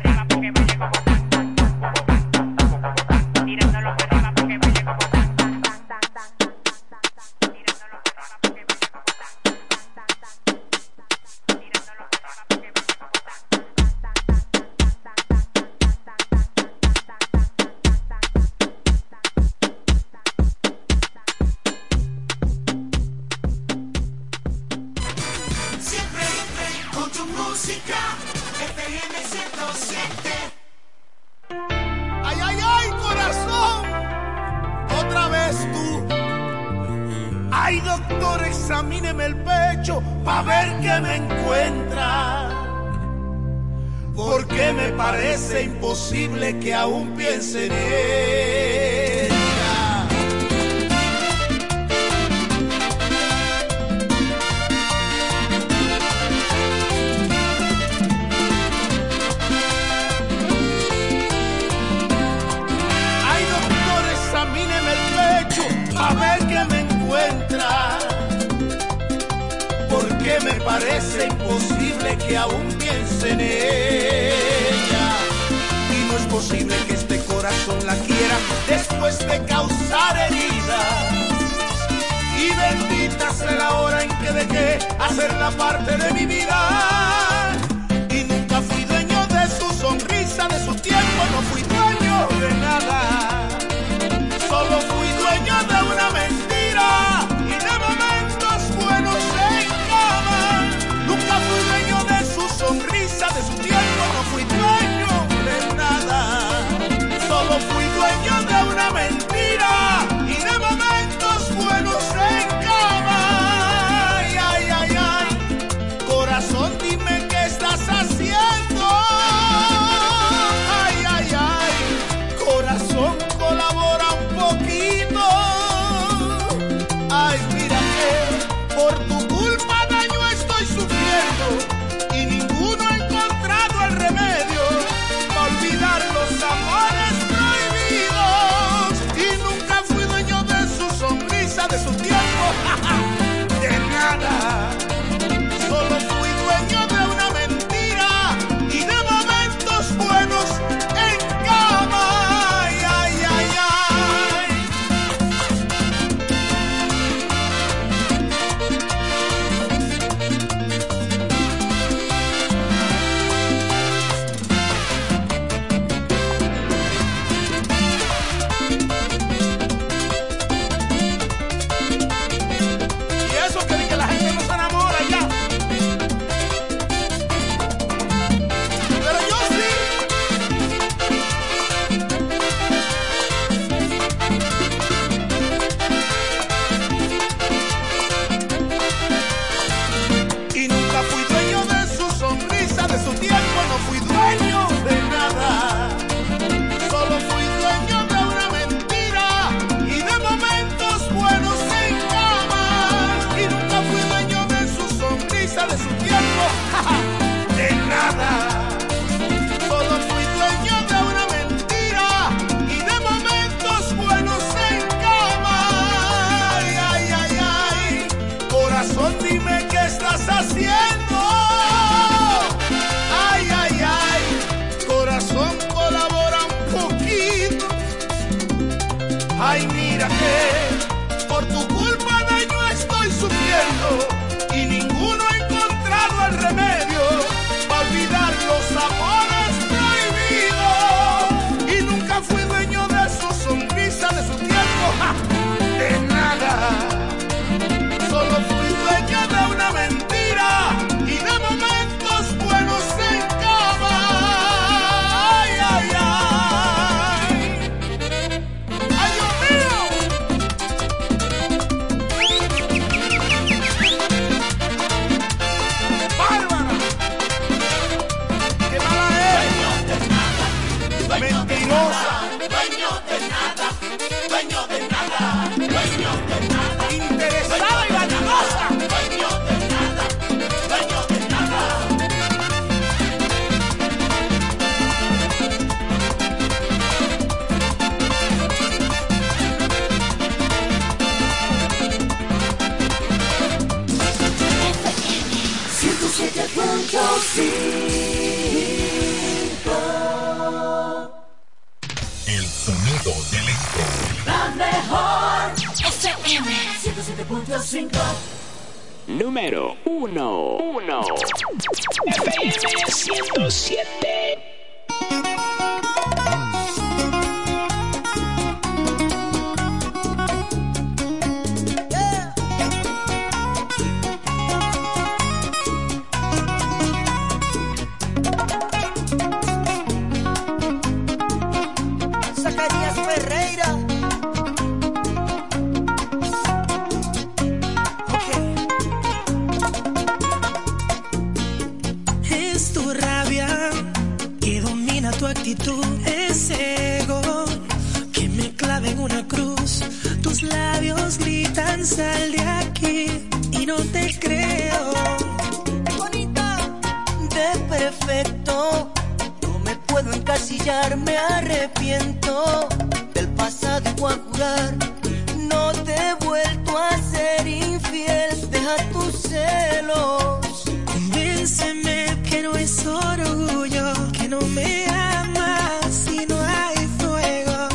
No 365.37 365.71
te 365.83 365.93
he 365.93 366.13
vuelto 366.25 366.77
a 366.77 366.97
ser 366.97 367.47
infiel, 367.47 368.49
deja 368.49 368.75
tus 368.91 369.13
celos. 369.21 370.63
Convénceme 370.85 372.05
que 372.29 372.41
no 372.43 372.55
es 372.55 372.85
orgullo, 372.85 373.93
que 374.13 374.27
no 374.27 374.41
me 374.41 374.85
amas 374.87 375.93
si 375.93 376.25
no 376.25 376.35
hay 376.41 376.87
fuego. 376.99 377.69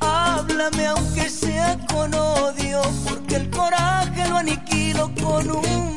Háblame 0.00 0.86
aunque 0.86 1.28
sea 1.28 1.78
con 1.92 2.12
odio, 2.14 2.82
porque 3.08 3.36
el 3.36 3.50
coraje 3.50 4.28
lo 4.28 4.36
aniquilo 4.36 5.10
con 5.22 5.50
un 5.50 5.89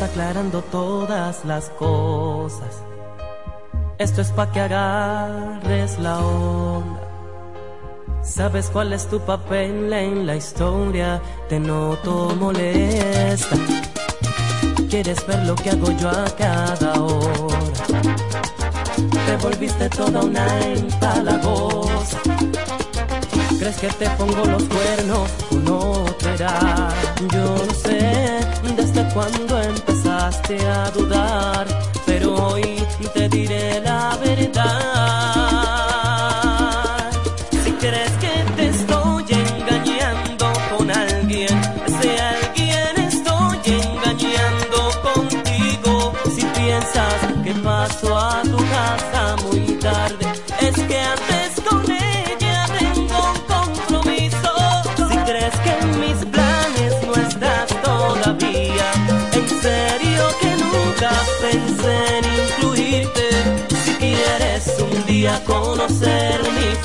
Aclarando 0.00 0.62
todas 0.62 1.44
las 1.44 1.70
cosas. 1.70 2.84
Esto 3.98 4.20
es 4.20 4.30
pa' 4.30 4.52
que 4.52 4.60
agarres 4.60 5.98
la 5.98 6.18
onda. 6.20 7.00
¿Sabes 8.22 8.70
cuál 8.72 8.92
es 8.92 9.08
tu 9.08 9.18
papel 9.18 9.92
en 9.92 10.24
la 10.24 10.36
historia? 10.36 11.20
Te 11.48 11.58
noto 11.58 12.32
molesta. 12.38 13.56
Quieres 14.88 15.26
ver 15.26 15.44
lo 15.44 15.56
que 15.56 15.70
hago 15.70 15.90
yo 15.90 16.08
a 16.10 16.24
cada 16.36 16.92
hora. 17.02 18.00
Te 19.26 19.36
volviste 19.42 19.88
toda 19.88 20.20
una 20.22 20.46
empalagosa. 20.64 22.20
¿Crees 23.58 23.76
que 23.78 23.88
te 23.88 24.08
pongo 24.10 24.44
los 24.44 24.62
cuernos 24.62 25.28
no 25.64 26.04
te? 26.18 26.36
Yo 26.38 27.56
no 27.66 27.74
sé 27.74 28.38
desde 28.76 29.02
cuándo 29.12 29.58
empezaste 30.28 30.58
a 30.66 30.90
dudar, 30.90 31.66
pero 32.04 32.34
hoy 32.34 32.86
te 33.14 33.28
diré 33.28 33.80
la 33.80 34.16
verdad. 34.16 34.87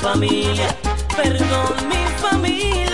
Familia, 0.04 0.68
perdón, 1.16 1.88
mi 1.88 2.04
familia 2.20 2.93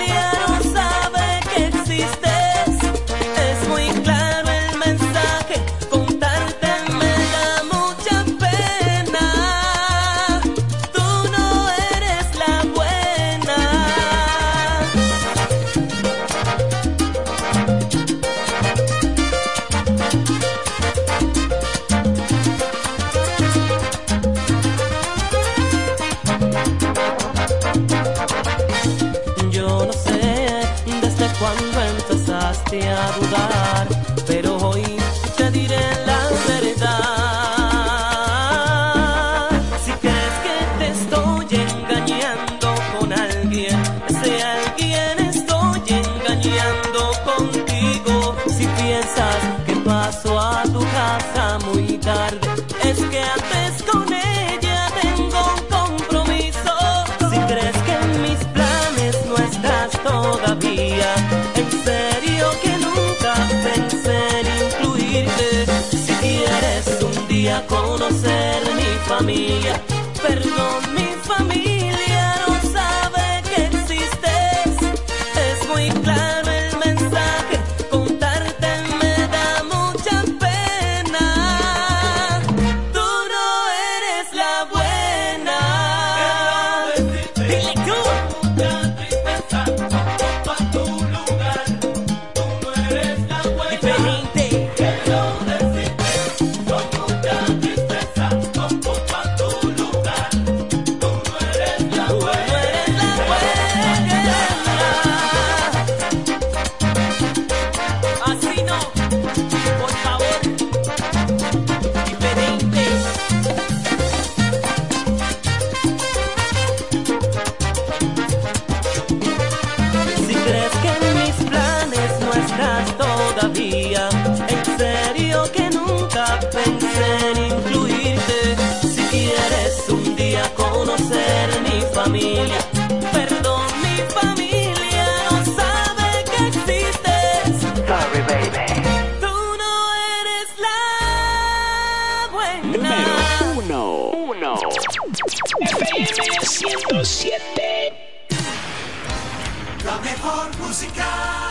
conocer 67.91 68.63
mi 68.77 68.89
familia, 69.09 69.81
perdón, 70.23 70.90
107. 146.91 147.93
La 149.85 149.99
mejor 150.01 150.57
música. 150.59 151.50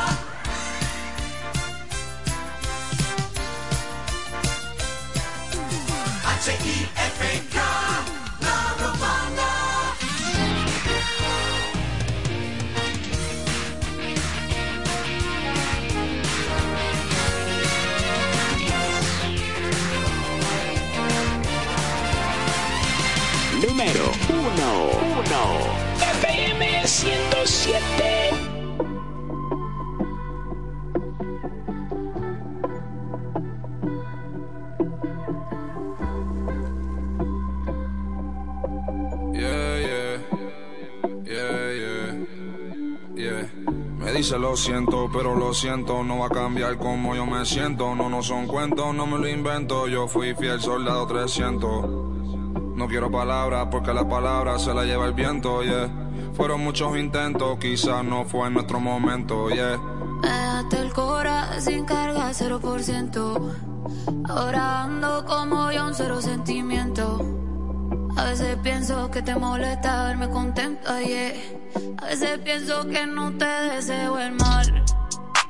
FM 25.29 26.87
107. 26.87 27.69
Yeah, 39.33 39.77
yeah, 39.77 40.17
yeah, 41.25 41.73
yeah, 41.77 42.25
yeah. 43.15 43.49
Me 43.99 44.11
dice 44.13 44.39
lo 44.39 44.57
siento, 44.57 45.11
pero 45.13 45.35
lo 45.35 45.53
siento, 45.53 46.03
no 46.03 46.17
va 46.17 46.25
a 46.25 46.29
cambiar 46.29 46.79
como 46.79 47.13
yo 47.15 47.27
me 47.27 47.45
siento. 47.45 47.93
No, 47.93 48.09
no 48.09 48.23
son 48.23 48.47
cuentos, 48.47 48.95
no 48.95 49.05
me 49.05 49.19
lo 49.19 49.27
invento. 49.27 49.87
Yo 49.87 50.07
fui 50.07 50.33
fiel 50.33 50.59
soldado 50.59 51.05
300. 51.05 52.08
No 52.89 52.93
quiero 52.93 53.11
palabras 53.11 53.67
porque 53.69 53.93
la 53.93 54.09
palabra 54.09 54.57
se 54.57 54.73
la 54.73 54.83
lleva 54.83 55.05
el 55.05 55.13
viento, 55.13 55.61
yeah. 55.61 55.91
Fueron 56.33 56.63
muchos 56.63 56.97
intentos, 56.97 57.59
quizás 57.59 58.03
no 58.03 58.25
fue 58.25 58.49
nuestro 58.49 58.79
momento, 58.79 59.47
yeah. 59.51 59.77
Me 60.23 60.27
dejaste 60.27 60.77
el 60.79 60.91
cora 60.91 61.61
sin 61.61 61.85
carga, 61.85 62.31
0%. 62.31 63.53
Ahora 64.27 64.81
ando 64.85 65.23
como 65.23 65.71
yo, 65.71 65.85
un 65.85 65.93
cero 65.93 66.19
sentimiento. 66.19 67.19
A 68.17 68.23
veces 68.23 68.57
pienso 68.63 69.11
que 69.11 69.21
te 69.21 69.35
molesta 69.35 70.05
verme 70.05 70.27
contenta, 70.27 70.99
yeah. 70.99 71.33
A 72.01 72.05
veces 72.05 72.39
pienso 72.39 72.87
que 72.87 73.05
no 73.05 73.37
te 73.37 73.45
deseo 73.45 74.17
el 74.17 74.31
mal. 74.31 74.83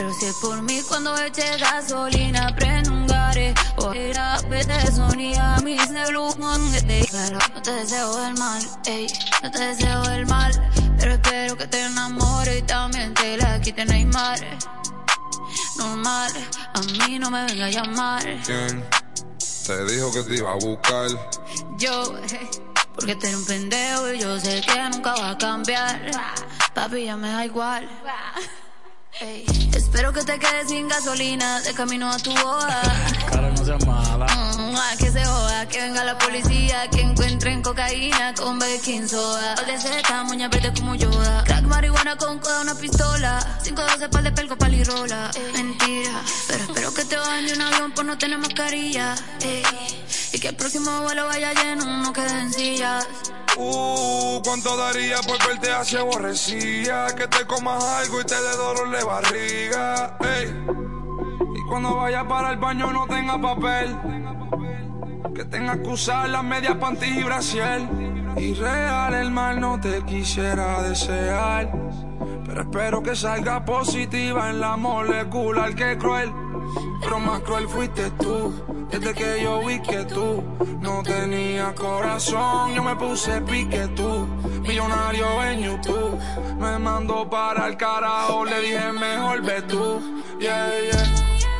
Pero 0.00 0.14
si 0.14 0.24
es 0.24 0.36
por 0.36 0.62
mí 0.62 0.80
cuando 0.88 1.14
eche 1.18 1.58
gasolina, 1.58 2.54
prendo 2.56 2.90
un 2.90 3.06
gare. 3.06 3.52
Ojalá 3.76 4.40
que 4.48 4.64
te 4.64 4.92
sonía 4.92 5.56
mis 5.62 5.90
negros 5.90 6.38
No 6.38 7.62
te 7.62 7.70
deseo 7.70 8.26
el 8.26 8.34
mal, 8.38 8.62
ey, 8.86 9.06
no 9.42 9.50
te 9.50 9.58
deseo 9.58 10.02
el 10.04 10.24
mal. 10.24 10.52
Pero 10.98 11.12
espero 11.12 11.54
que 11.54 11.66
te 11.66 11.82
enamore 11.82 12.60
y 12.60 12.62
también 12.62 13.12
te 13.12 13.36
la 13.36 13.60
quite 13.60 13.84
Neymar. 13.84 14.40
Normal, 15.76 16.32
a 16.72 16.80
mí 16.80 17.18
no 17.18 17.30
me 17.30 17.44
venga 17.44 17.66
a 17.66 17.70
llamar. 17.70 18.22
¿Quién 18.46 18.82
te 19.66 19.84
dijo 19.84 20.10
que 20.14 20.22
te 20.22 20.36
iba 20.36 20.52
a 20.52 20.54
buscar? 20.54 21.08
Yo, 21.76 22.14
porque 22.94 23.16
te 23.16 23.36
un 23.36 23.44
pendejo 23.44 24.14
y 24.14 24.18
yo 24.18 24.40
sé 24.40 24.62
que 24.62 24.82
nunca 24.92 25.12
va 25.16 25.32
a 25.32 25.36
cambiar. 25.36 26.10
Papi, 26.72 27.04
ya 27.04 27.18
me 27.18 27.28
da 27.28 27.44
igual. 27.44 27.86
Espero 29.74 30.12
que 30.12 30.22
te 30.22 30.38
quedes 30.38 30.68
sin 30.68 30.88
gasolina 30.88 31.60
de 31.60 31.74
camino 31.74 32.10
a 32.10 32.16
tu 32.18 32.30
boda. 32.32 32.80
Cara, 33.30 33.50
no 33.50 33.64
seas 33.64 33.84
mala. 33.86 34.26
Mm, 34.26 34.98
que 34.98 35.10
se 35.10 35.24
joda, 35.24 35.68
que 35.68 35.80
venga 35.80 36.04
la 36.04 36.16
policía, 36.16 36.88
que 36.90 37.00
encuentren 37.00 37.62
cocaína 37.62 38.34
con 38.34 38.58
baking 38.58 39.08
soda. 39.08 39.54
de 39.66 39.78
seca, 39.78 40.24
moña 40.24 40.48
verde 40.48 40.72
como 40.74 40.94
Yoda. 40.94 41.44
Crack 41.44 41.64
marihuana 41.64 42.16
con 42.16 42.38
coda, 42.38 42.62
una 42.62 42.74
pistola. 42.74 43.58
512 43.64 44.08
par 44.08 44.22
de 44.22 44.32
pelco, 44.32 44.56
palirola. 44.56 45.30
Mentira, 45.54 46.22
pero 46.48 46.64
espero 46.64 46.94
que 46.94 47.04
te 47.04 47.16
bajen 47.16 47.46
de 47.46 47.52
un 47.54 47.62
avión 47.62 47.92
por 47.92 48.04
no 48.04 48.16
tener 48.16 48.38
mascarilla. 48.38 49.14
Y 50.32 50.38
que 50.38 50.48
el 50.48 50.56
próximo 50.56 51.02
vuelo 51.02 51.26
vaya 51.26 51.52
lleno, 51.52 51.84
no 51.84 52.12
queden 52.12 52.52
sillas. 52.52 53.06
Uh, 53.56 54.40
cuánto 54.44 54.76
daría 54.76 55.20
por 55.22 55.38
verte 55.46 55.72
así 55.72 55.96
aborrecida. 55.96 57.14
Que 57.14 57.26
te 57.26 57.44
comas 57.46 57.82
algo 57.82 58.20
y 58.20 58.24
te 58.24 58.36
dé 58.36 58.56
dolor 58.56 58.90
de 58.90 59.04
barriga. 59.04 60.16
Ey. 60.20 60.54
Y 61.56 61.68
cuando 61.68 61.96
vaya 61.96 62.26
para 62.26 62.52
el 62.52 62.58
baño 62.58 62.92
no 62.92 63.06
tenga 63.06 63.40
papel. 63.40 63.96
Que 65.34 65.44
tenga 65.44 65.82
que 65.82 65.88
usar 65.88 66.28
las 66.28 66.44
medias 66.44 66.76
panties 66.76 67.16
y 67.16 67.22
brasiel. 67.22 67.88
Y 68.36 68.52
el 68.52 69.30
mal 69.32 69.60
no 69.60 69.80
te 69.80 70.04
quisiera 70.04 70.82
desear. 70.82 71.72
Pero 72.46 72.62
espero 72.62 73.02
que 73.02 73.16
salga 73.16 73.64
positiva 73.64 74.50
en 74.50 74.60
la 74.60 74.76
molecular 74.76 75.74
que 75.74 75.98
cruel. 75.98 76.32
Pero 77.00 77.18
más 77.18 77.40
cruel 77.40 77.68
fuiste 77.68 78.10
tú, 78.12 78.52
desde 78.90 79.14
que 79.14 79.42
yo 79.42 79.64
vi 79.64 79.80
que 79.80 80.04
tú 80.04 80.42
no 80.80 81.02
tenías 81.02 81.72
corazón. 81.74 82.74
Yo 82.74 82.82
me 82.82 82.96
puse 82.96 83.40
pique 83.42 83.88
tú, 83.96 84.26
millonario 84.62 85.44
en 85.44 85.60
YouTube. 85.60 86.18
Me 86.58 86.78
mandó 86.78 87.28
para 87.28 87.66
el 87.68 87.76
carajo, 87.76 88.44
le 88.44 88.60
dije 88.60 88.92
mejor 88.92 89.42
ve 89.42 89.62
tú, 89.62 90.00
yeah, 90.38 90.70
yeah. 90.90 91.59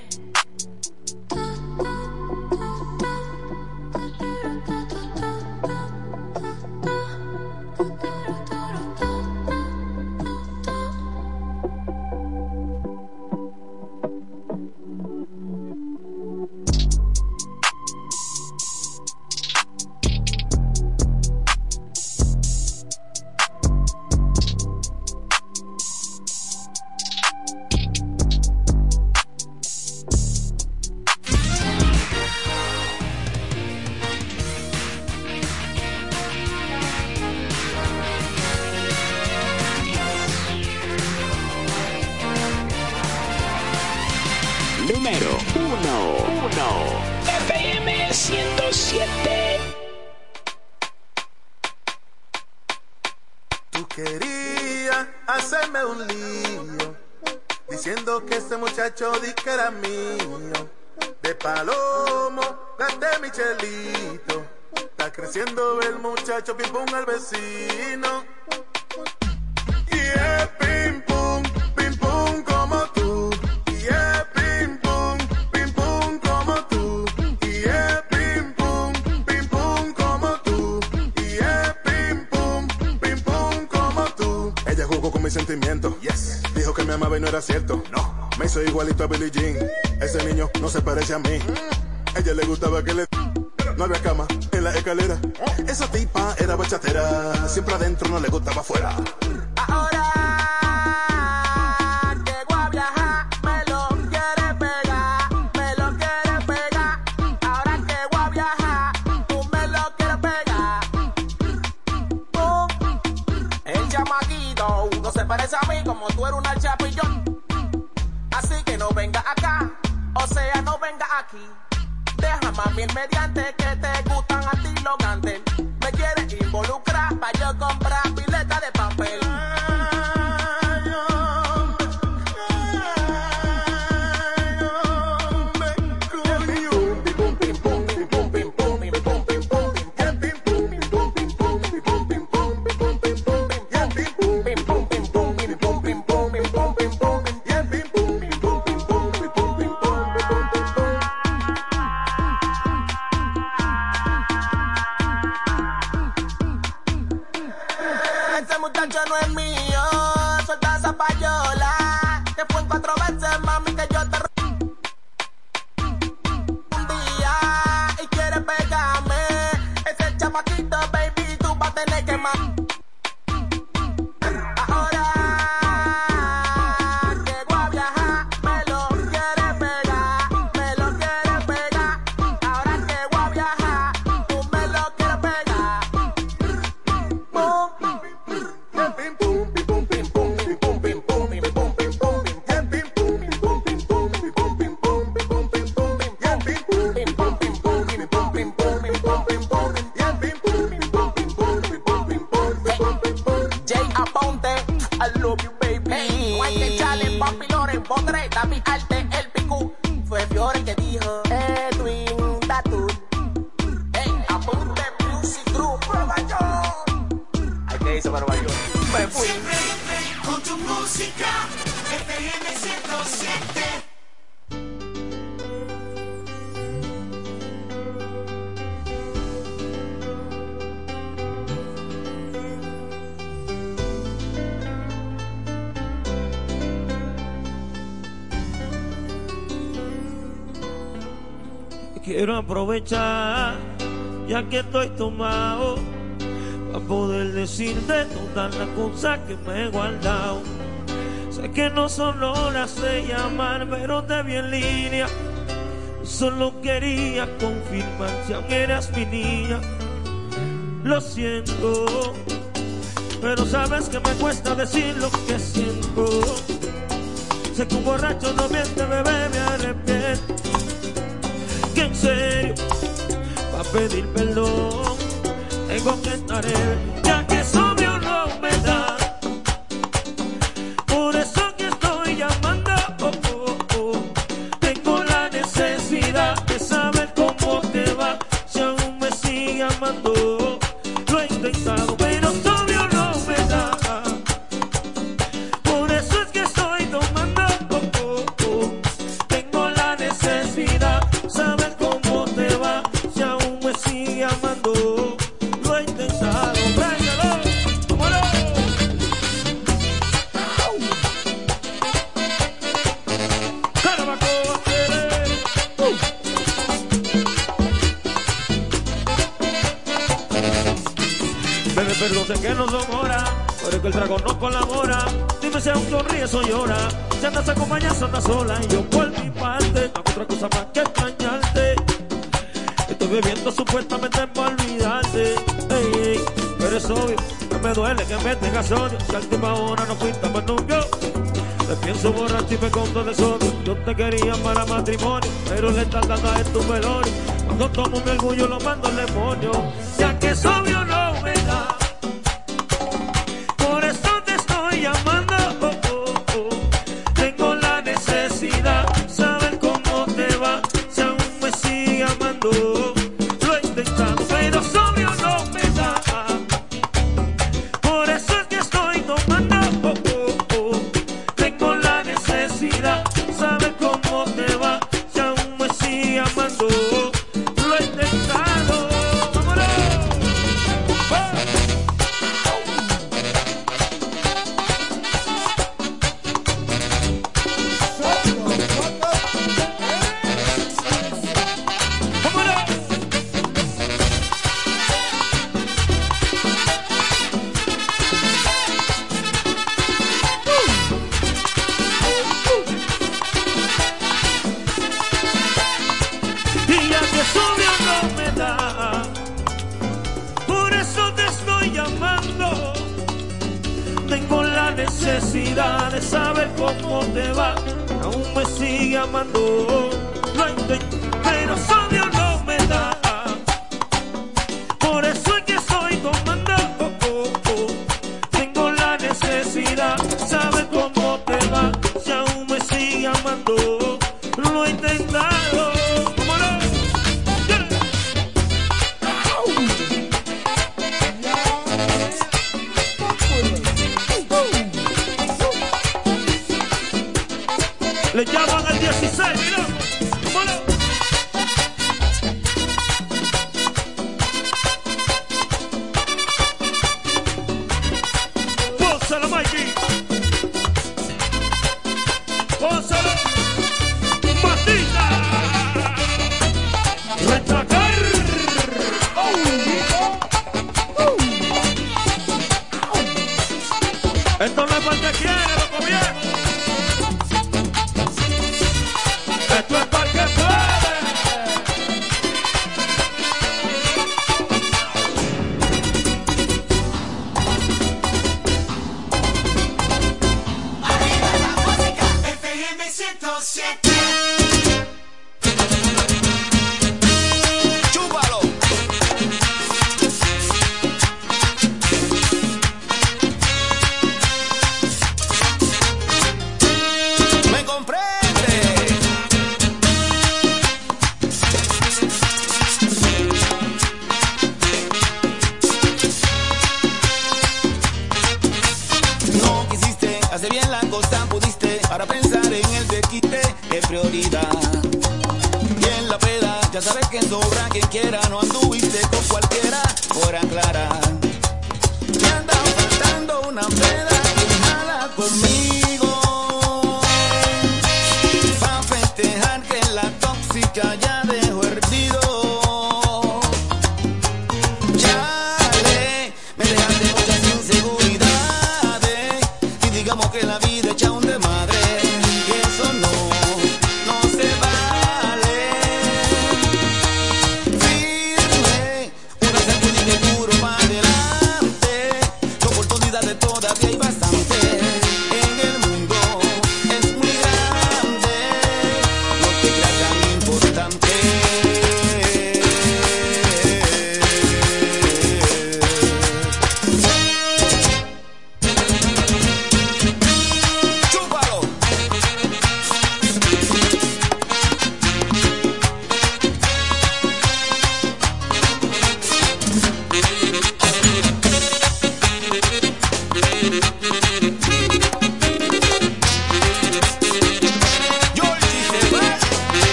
Quiero 242.13 242.35
aprovechar, 242.35 243.55
ya 244.27 244.43
que 244.49 244.59
estoy 244.59 244.89
tomado, 244.89 245.77
para 246.73 246.85
poder 246.85 247.31
decirte 247.31 248.03
todas 248.05 248.53
las 248.57 248.67
cosas 248.69 249.19
que 249.19 249.37
me 249.37 249.63
he 249.63 249.67
guardado. 249.69 250.41
Sé 251.29 251.49
que 251.51 251.69
no 251.69 251.87
solo 251.87 252.33
horas 252.33 252.71
sé 252.71 253.07
llamar, 253.07 253.65
pero 253.69 254.03
te 254.03 254.21
vi 254.23 254.35
en 254.35 254.51
línea. 254.51 255.07
Solo 256.03 256.59
quería 256.61 257.29
confirmar 257.37 258.09
si 258.27 258.33
aún 258.33 258.51
eras 258.51 258.91
mi 258.93 259.05
niña. 259.05 259.61
Lo 260.83 260.99
siento, 260.99 262.13
pero 263.21 263.45
sabes 263.45 263.87
que 263.87 264.01
me 264.01 264.11
cuesta 264.15 264.53
decir 264.53 264.97
lo 264.97 265.09
que 265.27 265.39
siento. 265.39 266.21
Sé 267.55 267.65
que 267.65 267.75
un 267.75 267.85
borracho 267.85 268.33
no 268.33 268.49
miente, 268.49 268.85
bebé, 268.85 269.29
me 269.29 269.39
arrepiento 269.39 270.50
en 271.81 271.95
serio, 271.95 272.55
para 273.51 273.63
pedir 273.71 274.05
perdón, 274.07 274.97
tengo 275.67 276.01
que 276.01 276.09
estar 276.09 276.45
en 276.45 277.00
Esto 474.43 474.65
no 474.65 474.75
es 474.75 474.83
porque 474.83 475.11
quiere, 475.19 475.35
loco 475.55 475.85
bien. 475.85 475.99
Esto 479.59 479.77
es 479.77 479.85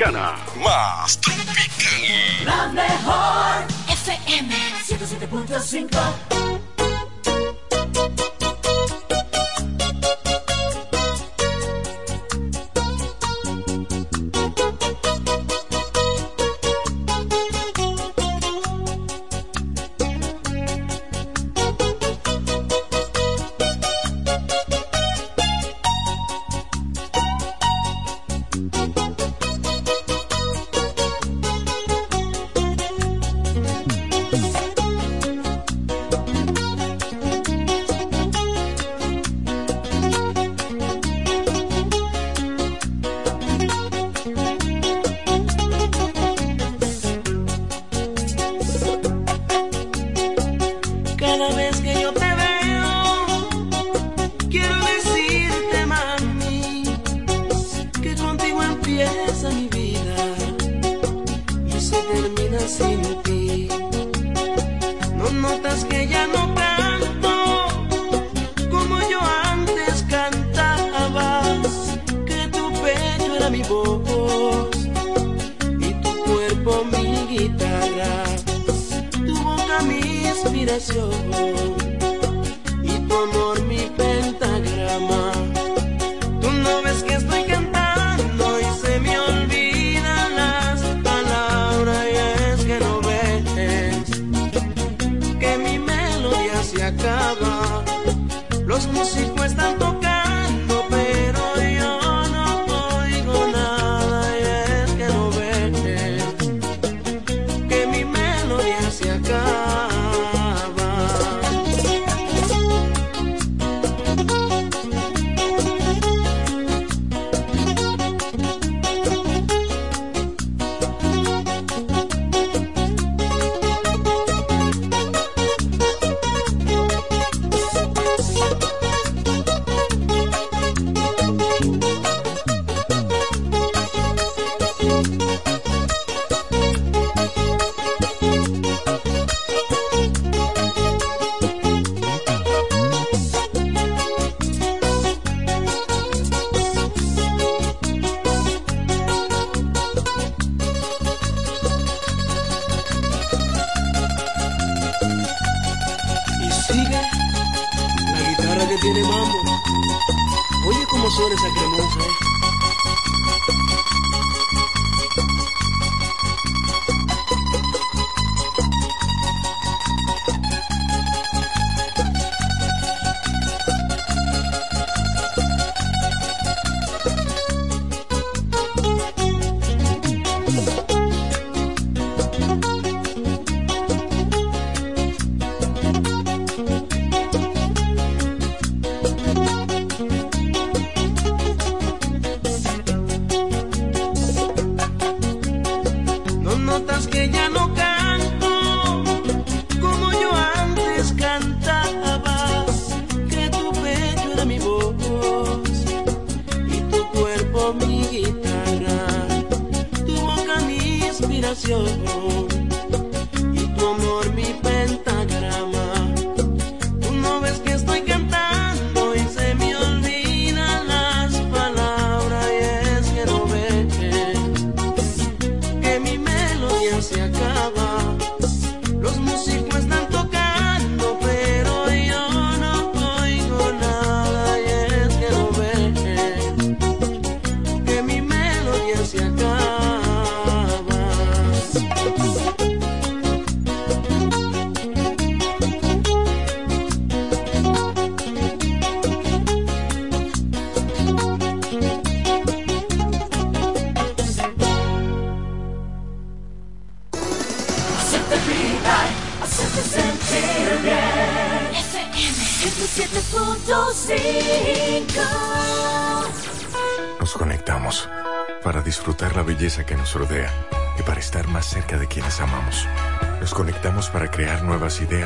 Dominicana. 0.00 0.34
Más 0.56 1.20
tropical. 1.20 2.44
La 2.44 2.68
mejor 2.68 3.66
FM 3.88 4.54
107.5. 4.88 6.39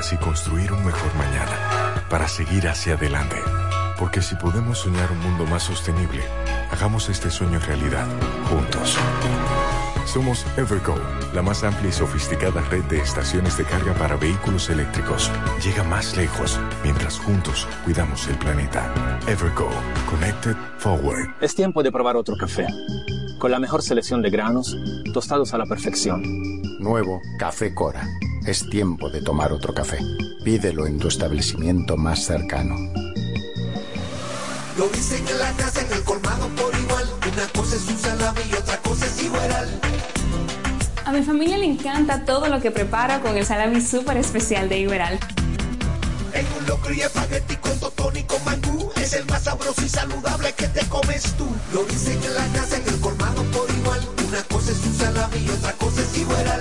ideas 0.05 0.13
y 0.13 0.17
construir 0.17 0.73
un 0.73 0.85
mejor 0.85 1.15
mañana, 1.17 2.05
para 2.09 2.29
seguir 2.29 2.69
hacia 2.69 2.95
adelante. 2.95 3.37
Porque 3.99 4.23
si 4.23 4.35
podemos 4.35 4.79
soñar 4.79 5.11
un 5.13 5.21
mundo 5.21 5.47
más 5.47 5.63
sostenible, 5.63 6.23
hagamos 6.71 7.09
este 7.09 7.31
sueño 7.31 7.59
realidad, 7.61 8.07
juntos. 8.49 8.97
Somos 10.05 10.45
Evergo, 10.57 10.97
la 11.33 11.43
más 11.43 11.65
amplia 11.65 11.89
y 11.89 11.93
sofisticada 11.93 12.61
red 12.71 12.85
de 12.85 12.99
estaciones 12.99 13.57
de 13.57 13.65
carga 13.65 13.95
para 13.95 14.17
vehículos 14.17 14.69
eléctricos. 14.69 15.31
Llega 15.65 15.83
más 15.85 16.17
lejos 16.17 16.59
mientras 16.83 17.19
juntos 17.19 17.67
cuidamos 17.85 18.29
el 18.29 18.37
planeta. 18.37 18.93
Evergo, 19.27 19.71
Connected 20.11 20.57
Forward. 20.79 21.31
Es 21.41 21.55
tiempo 21.55 21.83
de 21.83 21.91
probar 21.91 22.17
otro 22.17 22.37
café. 22.37 22.67
Con 23.39 23.51
la 23.51 23.59
mejor 23.59 23.83
selección 23.83 24.21
de 24.23 24.31
granos, 24.31 24.77
tostados 25.13 25.55
a 25.55 25.59
la 25.59 25.67
perfección. 25.67 26.23
Nuevo 26.81 27.21
Café 27.39 27.75
Cora. 27.75 28.07
Es 28.47 28.69
tiempo 28.69 29.09
de 29.09 29.23
tomar 29.23 29.55
otro 29.55 29.73
café. 29.73 29.99
Pídelo 30.45 30.87
en 30.87 30.99
tu 30.99 31.09
establecimiento 31.09 31.97
más 31.97 32.27
cercano. 32.27 32.77
Lo 34.77 34.87
dicen 34.89 35.27
en 35.27 35.39
la 35.39 35.51
casa, 35.53 35.81
en 35.81 35.91
el 35.91 36.05
colmado 36.05 36.49
por 36.49 36.79
igual. 36.79 37.07
Una 37.33 37.47
cosa 37.49 37.77
es 37.77 37.89
un 37.89 37.97
salami 37.97 38.41
y 38.51 38.55
otra 38.55 38.77
cosa 38.83 39.07
es 39.07 39.23
igual. 39.23 39.81
A 41.07 41.13
mi 41.13 41.23
familia 41.23 41.57
le 41.57 41.65
encanta 41.65 42.27
todo 42.27 42.49
lo 42.49 42.61
que 42.61 42.71
preparo 42.71 43.23
con 43.23 43.35
el 43.39 43.47
salami 43.47 43.81
súper 43.81 44.19
especial 44.19 44.69
de 44.69 44.79
Iberal. 44.79 45.19
En 46.35 46.47
un 46.59 46.67
locro 46.67 46.93
y 46.93 47.01
espagueti 47.01 47.57
con 47.57 47.79
totón 47.79 48.17
y 48.17 48.23
con 48.25 48.45
mangú. 48.45 48.91
Es 48.97 49.13
el 49.13 49.25
más 49.27 49.45
sabroso 49.45 49.83
y 49.85 49.89
saludable 49.89 50.53
que 50.53 50.67
te 50.69 50.85
comes 50.87 51.23
tú. 51.35 51.47
Lo 51.73 51.85
dicen 51.85 52.21
en 52.23 52.35
la 52.35 52.47
casa, 52.59 52.77
en 52.77 52.89
el 52.89 53.01
colmado 53.01 53.43
por 53.45 53.71
igual. 53.71 54.01
Una 54.29 54.43
cosa 54.43 54.73
es 54.73 54.85
un 54.85 54.95
salami 54.95 55.39
y 55.39 55.51
otra 55.51 55.73
cosa 55.73 56.01
es 56.03 56.19
igual. 56.19 56.61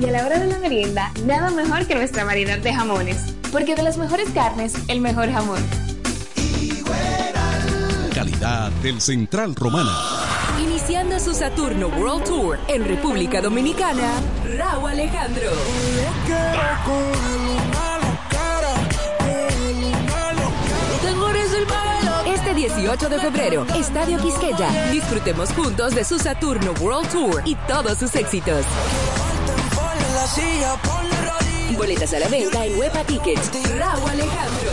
Y 0.00 0.04
a 0.06 0.12
la 0.12 0.26
hora 0.26 0.38
de 0.38 0.46
la 0.46 0.58
merienda, 0.58 1.10
nada 1.24 1.50
mejor 1.50 1.86
que 1.86 1.94
nuestra 1.94 2.24
variedad 2.24 2.58
de 2.58 2.72
jamones. 2.72 3.34
Porque 3.50 3.74
de 3.74 3.82
las 3.82 3.96
mejores 3.96 4.28
carnes, 4.30 4.74
el 4.88 5.00
mejor 5.00 5.32
jamón. 5.32 5.64
Calidad 8.14 8.70
del 8.82 9.00
Central 9.00 9.54
Romana. 9.54 9.92
Iniciando 10.60 11.18
su 11.18 11.34
Saturno 11.34 11.88
World 11.88 12.24
Tour 12.24 12.58
en 12.68 12.84
República 12.84 13.40
Dominicana, 13.40 14.20
Raúl 14.56 14.90
Alejandro. 14.90 15.50
18 22.58 23.08
de 23.08 23.20
febrero, 23.20 23.64
Estadio 23.76 24.18
Quisqueya. 24.18 24.90
Disfrutemos 24.90 25.52
juntos 25.52 25.94
de 25.94 26.02
su 26.02 26.18
Saturno 26.18 26.72
World 26.80 27.08
Tour 27.08 27.42
y 27.44 27.54
todos 27.54 27.96
sus 27.98 28.12
éxitos. 28.16 28.64
Boletas 31.76 32.12
a 32.14 32.18
la 32.18 32.26
venta 32.26 32.66
en 32.66 32.76
Huepa 32.76 33.04
Tickets. 33.04 33.52
Raúl 33.78 34.10
Alejandro. 34.10 34.72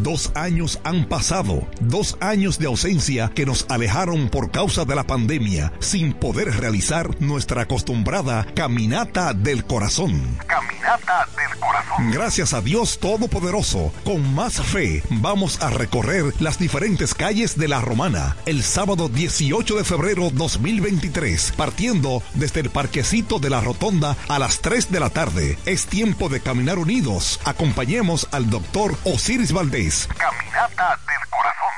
Dos 0.00 0.32
años 0.34 0.80
han 0.84 1.04
pasado, 1.04 1.68
dos 1.80 2.16
años 2.20 2.58
de 2.58 2.66
ausencia 2.66 3.30
que 3.34 3.44
nos 3.44 3.66
alejaron 3.68 4.30
por 4.30 4.50
causa 4.50 4.86
de 4.86 4.94
la 4.94 5.06
pandemia, 5.06 5.70
sin 5.80 6.14
poder 6.14 6.50
realizar 6.56 7.20
nuestra 7.20 7.62
acostumbrada 7.62 8.46
caminata 8.54 9.34
del 9.34 9.64
corazón. 9.66 10.38
Caminata 10.46 11.28
del 11.36 11.58
corazón. 11.60 12.10
Gracias 12.10 12.54
a 12.54 12.62
Dios 12.62 12.98
Todopoderoso, 13.00 13.92
con 14.02 14.34
más 14.34 14.62
fe 14.62 15.02
vamos 15.10 15.60
a 15.60 15.68
recorrer 15.68 16.32
las 16.40 16.58
diferentes 16.58 17.14
calles 17.14 17.58
de 17.58 17.68
la 17.68 17.82
Romana 17.82 18.36
el 18.46 18.62
sábado 18.62 19.10
18 19.10 19.76
de 19.76 19.84
febrero 19.84 20.30
2023, 20.30 21.52
partiendo 21.54 22.22
desde 22.32 22.60
el 22.60 22.70
parquecito 22.70 23.38
de 23.38 23.50
la 23.50 23.60
Rotonda 23.60 24.16
a 24.28 24.38
las 24.38 24.60
3 24.60 24.90
de 24.90 25.00
la 25.00 25.10
tarde. 25.10 25.58
Es 25.66 25.84
tiempo 25.86 26.30
de 26.30 26.40
caminar 26.40 26.78
unidos. 26.78 27.40
Acompañemos 27.44 28.26
al 28.30 28.48
doctor 28.48 28.96
Osiris 29.04 29.52
Valdés 29.52 29.81
Caminata 29.82 30.96
del 30.96 30.98
Corazón. 30.98 31.11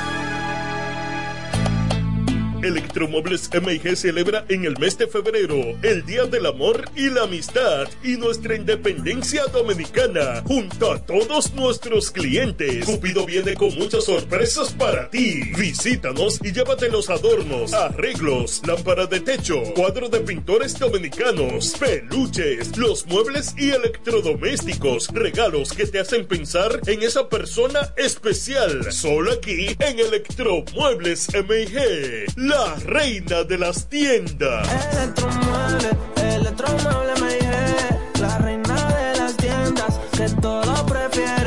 Electromuebles 2.63 3.49
MIG 3.51 3.97
celebra 3.97 4.45
en 4.47 4.65
el 4.65 4.77
mes 4.77 4.95
de 4.95 5.07
febrero 5.07 5.55
el 5.81 6.05
Día 6.05 6.25
del 6.25 6.45
Amor 6.45 6.89
y 6.95 7.09
la 7.09 7.23
Amistad 7.23 7.87
y 8.03 8.17
nuestra 8.17 8.55
independencia 8.55 9.45
dominicana 9.47 10.43
junto 10.45 10.91
a 10.91 10.99
todos 11.03 11.53
nuestros 11.55 12.11
clientes. 12.11 12.85
Cupido 12.85 13.25
viene 13.25 13.55
con 13.55 13.73
muchas 13.75 14.05
sorpresas 14.05 14.73
para 14.73 15.09
ti. 15.09 15.41
Visítanos 15.57 16.39
y 16.43 16.51
llévate 16.51 16.89
los 16.89 17.09
adornos, 17.09 17.73
arreglos, 17.73 18.61
lámparas 18.67 19.09
de 19.09 19.21
techo, 19.21 19.63
cuadros 19.73 20.11
de 20.11 20.19
pintores 20.19 20.77
dominicanos, 20.77 21.75
peluches, 21.79 22.77
los 22.77 23.07
muebles 23.07 23.55
y 23.57 23.71
electrodomésticos, 23.71 25.07
regalos 25.07 25.73
que 25.73 25.87
te 25.87 25.99
hacen 25.99 26.27
pensar 26.27 26.79
en 26.85 27.01
esa 27.01 27.27
persona 27.27 27.91
especial. 27.97 28.91
Solo 28.91 29.31
aquí 29.31 29.75
en 29.79 29.99
Electromuebles 29.99 31.27
MIG 31.33 32.27
la 32.51 32.75
reina 32.85 33.43
de 33.43 33.57
las 33.57 33.87
tiendas. 33.87 34.67
Electromueble, 34.93 35.89
electromueble 36.35 37.13
me 37.21 37.33
dije, 37.35 37.99
la 38.19 38.37
reina 38.39 38.87
de 38.87 39.17
las 39.17 39.37
tiendas 39.37 39.99
que 40.17 40.29
todo 40.41 40.85
prefiere. 40.85 41.40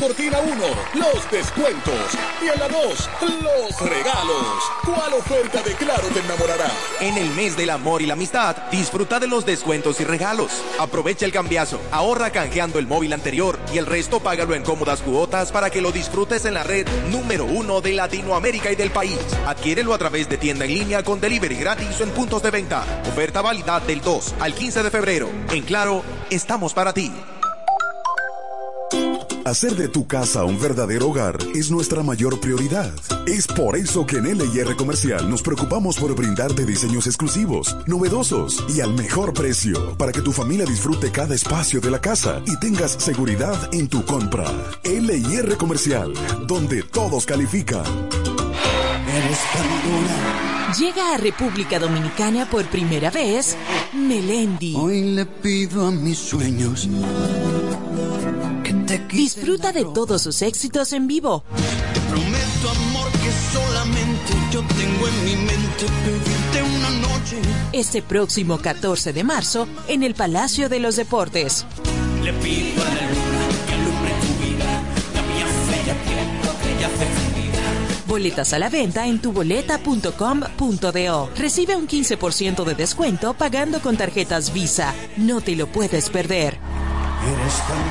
Cortina 0.00 0.38
1, 0.40 0.54
los 0.94 1.30
descuentos. 1.30 1.94
Y 2.42 2.48
en 2.48 2.58
la 2.58 2.68
2, 2.68 3.10
los 3.20 3.80
regalos. 3.80 4.62
¿Cuál 4.82 5.12
oferta 5.12 5.62
de 5.62 5.74
Claro 5.74 6.08
te 6.08 6.20
enamorará? 6.20 6.70
En 7.00 7.18
el 7.18 7.28
mes 7.32 7.54
del 7.54 7.68
amor 7.68 8.00
y 8.00 8.06
la 8.06 8.14
amistad, 8.14 8.56
disfruta 8.70 9.20
de 9.20 9.28
los 9.28 9.44
descuentos 9.44 10.00
y 10.00 10.04
regalos. 10.04 10.62
Aprovecha 10.78 11.26
el 11.26 11.32
cambiazo, 11.32 11.78
ahorra 11.92 12.30
canjeando 12.30 12.78
el 12.78 12.86
móvil 12.86 13.12
anterior 13.12 13.58
y 13.74 13.78
el 13.78 13.84
resto 13.84 14.20
págalo 14.20 14.54
en 14.54 14.62
cómodas 14.62 15.02
cuotas 15.02 15.52
para 15.52 15.68
que 15.68 15.82
lo 15.82 15.92
disfrutes 15.92 16.46
en 16.46 16.54
la 16.54 16.62
red 16.62 16.88
número 17.10 17.44
uno 17.44 17.82
de 17.82 17.92
Latinoamérica 17.92 18.72
y 18.72 18.76
del 18.76 18.92
país. 18.92 19.18
Adquiérelo 19.46 19.92
a 19.92 19.98
través 19.98 20.30
de 20.30 20.38
tienda 20.38 20.64
en 20.64 20.72
línea 20.72 21.02
con 21.02 21.20
delivery 21.20 21.56
gratis 21.56 22.00
en 22.00 22.08
puntos 22.10 22.42
de 22.42 22.50
venta. 22.50 22.84
Oferta 23.06 23.42
válida 23.42 23.80
del 23.80 24.00
2 24.00 24.36
al 24.40 24.54
15 24.54 24.82
de 24.82 24.90
febrero. 24.90 25.28
En 25.50 25.62
Claro, 25.62 26.02
estamos 26.30 26.72
para 26.72 26.94
ti. 26.94 27.12
Hacer 29.44 29.74
de 29.74 29.88
tu 29.88 30.06
casa 30.06 30.44
un 30.44 30.60
verdadero 30.60 31.08
hogar 31.08 31.38
es 31.54 31.70
nuestra 31.70 32.02
mayor 32.02 32.40
prioridad. 32.40 32.92
Es 33.26 33.46
por 33.46 33.74
eso 33.74 34.04
que 34.04 34.16
en 34.16 34.38
LIR 34.38 34.76
Comercial 34.76 35.30
nos 35.30 35.42
preocupamos 35.42 35.96
por 35.96 36.14
brindarte 36.14 36.66
diseños 36.66 37.06
exclusivos, 37.06 37.74
novedosos 37.86 38.62
y 38.68 38.82
al 38.82 38.92
mejor 38.92 39.32
precio 39.32 39.96
para 39.96 40.12
que 40.12 40.20
tu 40.20 40.32
familia 40.32 40.66
disfrute 40.66 41.10
cada 41.10 41.34
espacio 41.34 41.80
de 41.80 41.90
la 41.90 42.00
casa 42.00 42.42
y 42.46 42.58
tengas 42.58 42.92
seguridad 42.92 43.56
en 43.72 43.88
tu 43.88 44.04
compra. 44.04 44.44
LIR 44.84 45.56
Comercial, 45.56 46.12
donde 46.46 46.82
todos 46.82 47.24
califican. 47.24 47.84
Eres 49.08 49.38
tan 49.54 50.50
Llega 50.78 51.14
a 51.14 51.18
República 51.18 51.80
Dominicana 51.80 52.48
por 52.48 52.64
primera 52.66 53.10
vez 53.10 53.56
Melendi. 53.92 54.74
Hoy 54.76 55.02
le 55.14 55.26
pido 55.26 55.86
a 55.86 55.90
mis 55.90 56.18
sueños 56.18 56.88
Disfruta 58.98 59.72
de 59.72 59.84
todos 59.84 60.22
sus 60.22 60.42
éxitos 60.42 60.92
en 60.92 61.06
vivo. 61.06 61.44
prometo 62.08 62.70
amor 62.70 63.08
que 63.12 63.30
solamente 63.52 64.32
yo 64.50 64.62
tengo 64.62 65.06
en 65.06 65.24
mi 65.24 65.36
mente 65.36 65.86
pedirte 66.04 66.64
una 66.76 66.90
noche. 66.90 67.36
Este 67.72 68.02
próximo 68.02 68.58
14 68.58 69.12
de 69.12 69.22
marzo 69.22 69.68
en 69.86 70.02
el 70.02 70.16
Palacio 70.16 70.68
de 70.68 70.80
los 70.80 70.96
Deportes. 70.96 71.64
Le 72.24 72.32
pido 72.32 72.82
a 72.82 72.86
la 72.86 73.02
luna 73.02 73.48
que 73.68 73.74
alumbre 73.74 74.12
tu 74.20 74.26
vida, 74.44 74.82
la 75.14 75.22
mía 75.22 75.46
fe 75.46 75.82
ya 75.86 75.94
tiempo 76.02 76.48
que 76.60 76.80
ya 76.80 76.88
hace 76.88 77.04
encendida. 77.04 77.60
Boletas 78.08 78.52
a 78.54 78.58
la 78.58 78.70
venta 78.70 79.06
en 79.06 79.22
tuboleta.com.do. 79.22 81.30
Recibe 81.36 81.76
un 81.76 81.86
15% 81.86 82.64
de 82.64 82.74
descuento 82.74 83.34
pagando 83.34 83.80
con 83.80 83.96
tarjetas 83.96 84.52
Visa. 84.52 84.92
No 85.16 85.40
te 85.40 85.54
lo 85.54 85.68
puedes 85.68 86.10
perder. 86.10 86.58
Eres 87.22 87.58
tan 87.68 87.84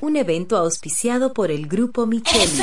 Un 0.00 0.16
evento 0.16 0.56
auspiciado 0.56 1.32
por 1.34 1.50
el 1.50 1.66
Grupo 1.66 2.06
Micheli. 2.06 2.62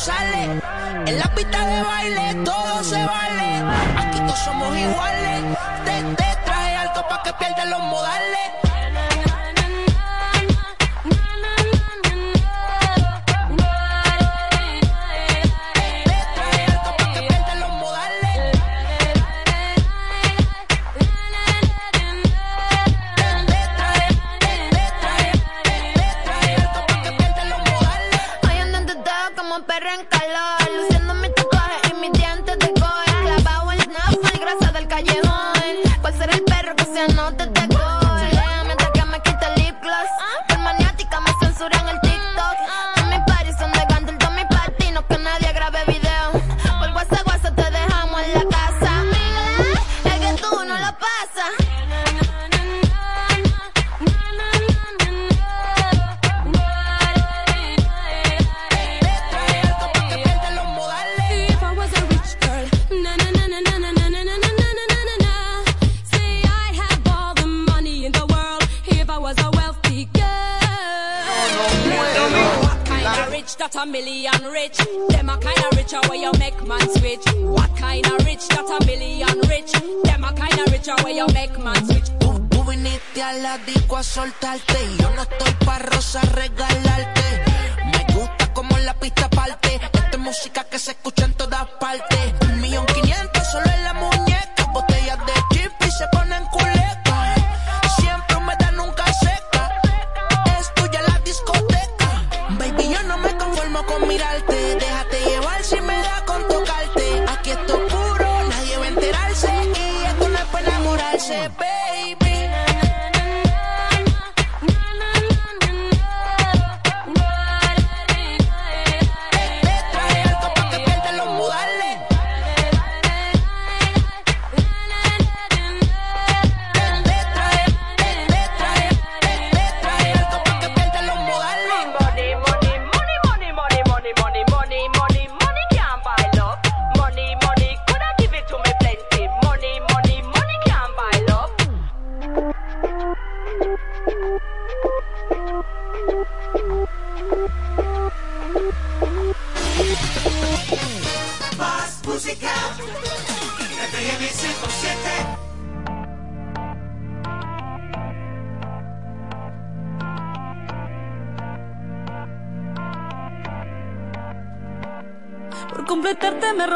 Sale. 0.00 0.69
Rich 73.40 73.56
that 73.56 73.74
a 73.76 73.86
million 73.86 74.42
rich? 74.52 74.76
Them 75.08 75.30
a 75.30 75.36
kind 75.38 75.64
of 75.64 75.76
richer 75.76 76.00
where 76.08 76.20
you 76.20 76.32
make 76.38 76.60
man 76.66 76.86
switch. 76.96 77.24
What 77.56 77.74
kind 77.76 78.04
of 78.06 78.26
rich 78.26 78.46
that 78.48 78.68
a 78.68 78.86
million 78.86 79.38
rich? 79.48 79.72
Them 80.04 80.24
a 80.24 80.32
kind 80.32 80.58
of 80.60 80.72
richer 80.72 80.96
where 81.02 81.14
you 81.14 81.26
make 81.28 81.58
man 81.58 81.86
switch. 81.86 82.10
Tú 82.50 82.64
viniste 82.64 83.22
a 83.22 83.32
la 83.42 83.56
disco 83.58 83.96
a 83.96 84.02
soltarte 84.02 84.80
yo 84.98 85.10
no 85.16 85.22
estoy 85.22 85.54
pa' 85.64 85.78
rosa 85.78 86.20
regalarte. 86.20 87.26
Me 87.92 88.14
gusta 88.14 88.52
como 88.52 88.76
la 88.78 88.94
pista 88.94 89.28
parte. 89.30 89.80
Esta 89.92 90.10
es 90.10 90.18
música 90.18 90.64
que 90.64 90.78
se 90.78 90.90
escucha 90.90 91.24
en 91.24 91.34
todas 91.34 91.66
partes. 91.80 92.49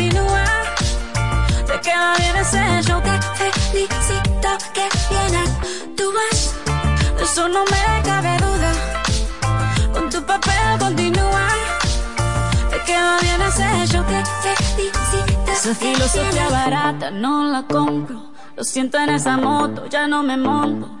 queda 1.81 2.15
bien 2.17 2.35
ese 2.37 2.81
show. 2.83 3.01
Te 3.01 3.51
felicito 3.69 4.49
que 4.73 4.87
bien 5.09 5.35
actúas. 5.35 6.55
De 7.17 7.23
eso 7.23 7.47
no 7.49 7.63
me 7.65 8.03
cabe 8.03 8.37
duda. 8.37 8.71
Con 9.93 10.09
tu 10.09 10.23
papel 10.23 10.79
continúa. 10.79 11.47
Te 12.69 12.77
queda 12.85 13.17
bien 13.21 13.41
ese 13.41 13.87
show. 13.87 14.03
Te 14.03 14.55
felicito. 14.65 15.51
Esa 15.51 15.75
filosofía 15.75 16.49
barata 16.49 17.11
no 17.11 17.43
la 17.45 17.63
compro. 17.63 18.31
Lo 18.55 18.63
siento 18.63 18.97
en 18.97 19.09
esa 19.09 19.37
moto, 19.37 19.87
ya 19.87 20.07
no 20.07 20.23
me 20.23 20.37
monto. 20.37 21.00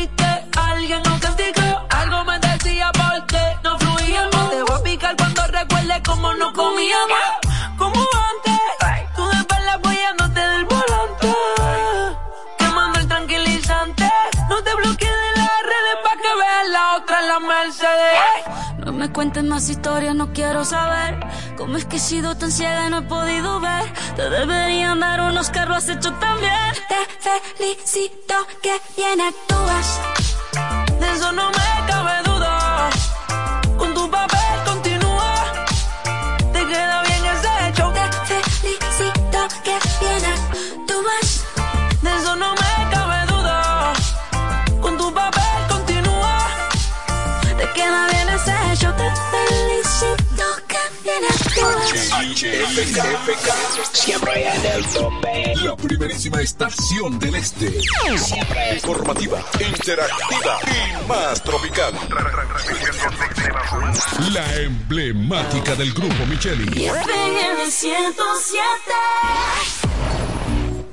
no 6.37 6.53
comíamos. 6.53 7.19
Como 7.77 7.99
antes, 7.99 9.09
tú 9.15 9.27
después 9.29 9.59
la 9.65 9.73
apoyándote 9.73 10.39
del 10.39 10.65
volante. 10.65 11.35
Quemando 12.57 12.99
el 12.99 13.07
tranquilizante. 13.07 14.09
No 14.49 14.61
te 14.63 14.73
bloquees 14.75 15.11
de 15.11 15.41
las 15.41 15.61
redes 15.63 15.95
pa' 16.03 16.17
que 16.21 16.35
veas 16.39 16.69
la 16.69 16.95
otra 16.97 17.19
en 17.21 17.27
la 17.27 17.39
Mercedes. 17.39 18.85
No 18.85 18.91
me 18.93 19.11
cuentes 19.11 19.43
más 19.43 19.69
historias, 19.69 20.15
no 20.15 20.33
quiero 20.33 20.65
saber. 20.65 21.19
¿Cómo 21.57 21.77
es 21.77 21.85
que 21.85 21.97
he 21.97 21.99
sido 21.99 22.35
tan 22.35 22.51
ciega 22.51 22.87
y 22.87 22.89
no 22.89 22.99
he 22.99 23.01
podido 23.03 23.59
ver? 23.59 23.91
Te 24.15 24.29
deberían 24.29 24.99
dar 24.99 25.21
unos 25.21 25.49
carros, 25.49 25.69
lo 25.69 25.75
has 25.75 25.89
hecho 25.89 26.13
también. 26.13 26.51
Te 26.89 27.01
felicito 27.55 28.35
que 28.61 28.81
bien 28.97 29.21
actúas. 29.21 29.99
HFK, 51.91 53.51
siempre 53.91 54.47
en 54.47 54.65
el 54.65 54.85
tope. 54.85 55.53
La 55.61 55.75
primerísima 55.75 56.41
estación 56.41 57.19
del 57.19 57.35
este. 57.35 57.81
Siempre 58.17 58.75
informativa, 58.75 59.43
interactiva 59.59 60.59
y 60.67 61.07
más 61.09 61.43
tropical. 61.43 61.93
La 64.31 64.55
emblemática 64.61 65.75
del 65.75 65.91
grupo 65.93 66.25
Micheli. 66.27 66.85
FM 66.85 67.69
107. 67.69 68.63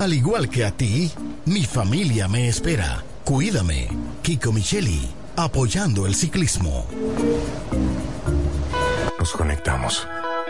Al 0.01 0.15
igual 0.15 0.49
que 0.49 0.65
a 0.65 0.73
ti, 0.73 1.13
mi 1.45 1.65
familia 1.65 2.27
me 2.27 2.49
espera. 2.49 3.05
Cuídame. 3.23 3.89
Kiko 4.23 4.51
Micheli, 4.53 5.09
apoyando 5.37 6.09
el 6.09 6.17
ciclismo. 6.17 6.89
Nos 9.17 9.31
conectamos 9.33 10.07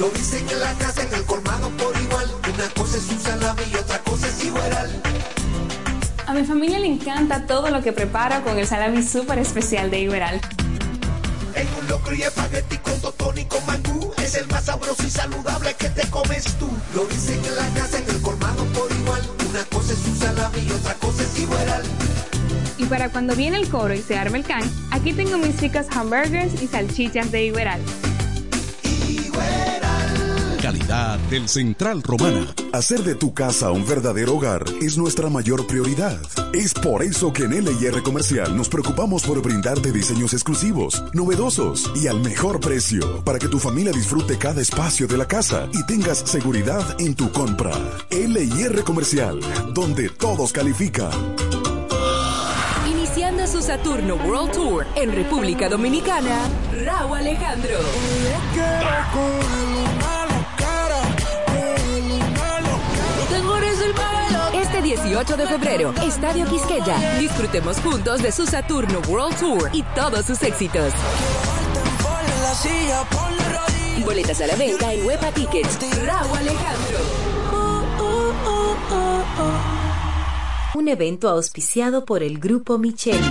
Lo 0.00 0.08
dicen 0.08 0.48
en 0.48 0.58
la 0.58 0.72
casa, 0.78 1.02
en 1.02 1.12
el 1.12 1.24
colmado 1.24 1.68
por 1.76 1.94
igual. 2.00 2.24
Una 2.54 2.68
cosa 2.70 2.96
es 2.96 3.06
un 3.10 3.20
salami 3.20 3.60
y 3.70 3.76
otra 3.76 3.98
cosa 3.98 4.28
es 4.28 4.42
igual. 4.42 5.02
A 6.26 6.32
mi 6.32 6.42
familia 6.44 6.78
le 6.78 6.86
encanta 6.86 7.44
todo 7.44 7.68
lo 7.68 7.82
que 7.82 7.92
preparo 7.92 8.42
con 8.42 8.58
el 8.58 8.66
salami 8.66 9.02
súper 9.02 9.38
especial 9.40 9.90
de 9.90 10.00
Iberal. 10.00 10.40
En 11.54 11.68
un 11.78 11.86
locro 11.86 12.14
y 12.14 12.22
espagueti 12.22 12.78
con 12.78 12.98
totón 13.02 13.36
y 13.36 13.44
con 13.44 13.66
mangú. 13.66 14.10
Es 14.16 14.36
el 14.36 14.46
más 14.46 14.64
sabroso 14.64 15.02
y 15.06 15.10
saludable 15.10 15.74
que 15.74 15.90
te 15.90 16.08
comes 16.08 16.44
tú. 16.58 16.70
Lo 16.94 17.04
dicen 17.04 17.38
en 17.44 17.56
la 17.56 17.68
casa, 17.78 17.98
en 17.98 18.08
el 18.08 18.22
colmado 18.22 18.64
por 18.72 18.90
igual. 18.90 19.20
Una 19.50 19.64
cosa 19.64 19.92
es 19.92 20.06
un 20.06 20.16
salami 20.16 20.60
y 20.66 20.70
otra 20.72 20.94
cosa 20.94 21.22
es 21.24 21.38
igual. 21.38 21.82
Y 22.78 22.86
para 22.86 23.10
cuando 23.10 23.36
viene 23.36 23.58
el 23.58 23.68
coro 23.68 23.92
y 23.92 24.00
se 24.00 24.16
arma 24.16 24.38
el 24.38 24.44
can, 24.44 24.62
aquí 24.92 25.12
tengo 25.12 25.36
mis 25.36 25.60
ricas 25.60 25.88
hamburgers 25.94 26.62
y 26.62 26.68
salchichas 26.68 27.30
de 27.30 27.44
Iberal. 27.44 27.82
Calidad 30.90 31.18
del 31.30 31.48
Central 31.48 32.02
Romana. 32.02 32.52
Hacer 32.72 33.04
de 33.04 33.14
tu 33.14 33.32
casa 33.32 33.70
un 33.70 33.86
verdadero 33.86 34.34
hogar 34.34 34.64
es 34.82 34.98
nuestra 34.98 35.28
mayor 35.28 35.64
prioridad. 35.68 36.18
Es 36.52 36.74
por 36.74 37.04
eso 37.04 37.32
que 37.32 37.44
en 37.44 37.64
LIR 37.64 38.02
Comercial 38.02 38.56
nos 38.56 38.68
preocupamos 38.68 39.22
por 39.22 39.40
brindarte 39.40 39.92
diseños 39.92 40.32
exclusivos, 40.32 41.04
novedosos 41.14 41.92
y 41.94 42.08
al 42.08 42.18
mejor 42.20 42.58
precio 42.58 43.24
para 43.24 43.38
que 43.38 43.46
tu 43.46 43.60
familia 43.60 43.92
disfrute 43.92 44.36
cada 44.36 44.60
espacio 44.60 45.06
de 45.06 45.16
la 45.16 45.28
casa 45.28 45.68
y 45.72 45.86
tengas 45.86 46.18
seguridad 46.18 47.00
en 47.00 47.14
tu 47.14 47.30
compra. 47.30 47.70
LIR 48.10 48.82
Comercial, 48.82 49.38
donde 49.72 50.08
todos 50.08 50.52
califican. 50.52 51.12
Iniciando 52.90 53.46
su 53.46 53.62
Saturno 53.62 54.16
World 54.16 54.52
Tour 54.52 54.86
en 54.96 55.12
República 55.12 55.68
Dominicana, 55.68 56.48
Raúl 56.84 57.18
Alejandro. 57.18 57.78
18 64.90 65.36
de 65.36 65.46
febrero, 65.46 65.94
Estadio 66.02 66.44
Quisqueya. 66.46 67.16
Disfrutemos 67.20 67.78
juntos 67.78 68.20
de 68.22 68.32
su 68.32 68.44
Saturno 68.44 68.98
World 69.08 69.38
Tour 69.38 69.70
y 69.72 69.84
todos 69.94 70.26
sus 70.26 70.42
éxitos. 70.42 70.92
Boletas 74.04 74.40
a 74.40 74.48
la 74.48 74.56
venta 74.56 74.92
en 74.92 75.06
Huepa 75.06 75.30
Tickets. 75.30 75.78
Raúl 76.04 76.38
Alejandro. 76.38 76.98
Un 80.74 80.88
evento 80.88 81.28
auspiciado 81.28 82.04
por 82.04 82.24
el 82.24 82.40
Grupo 82.40 82.76
Micheli. 82.76 83.30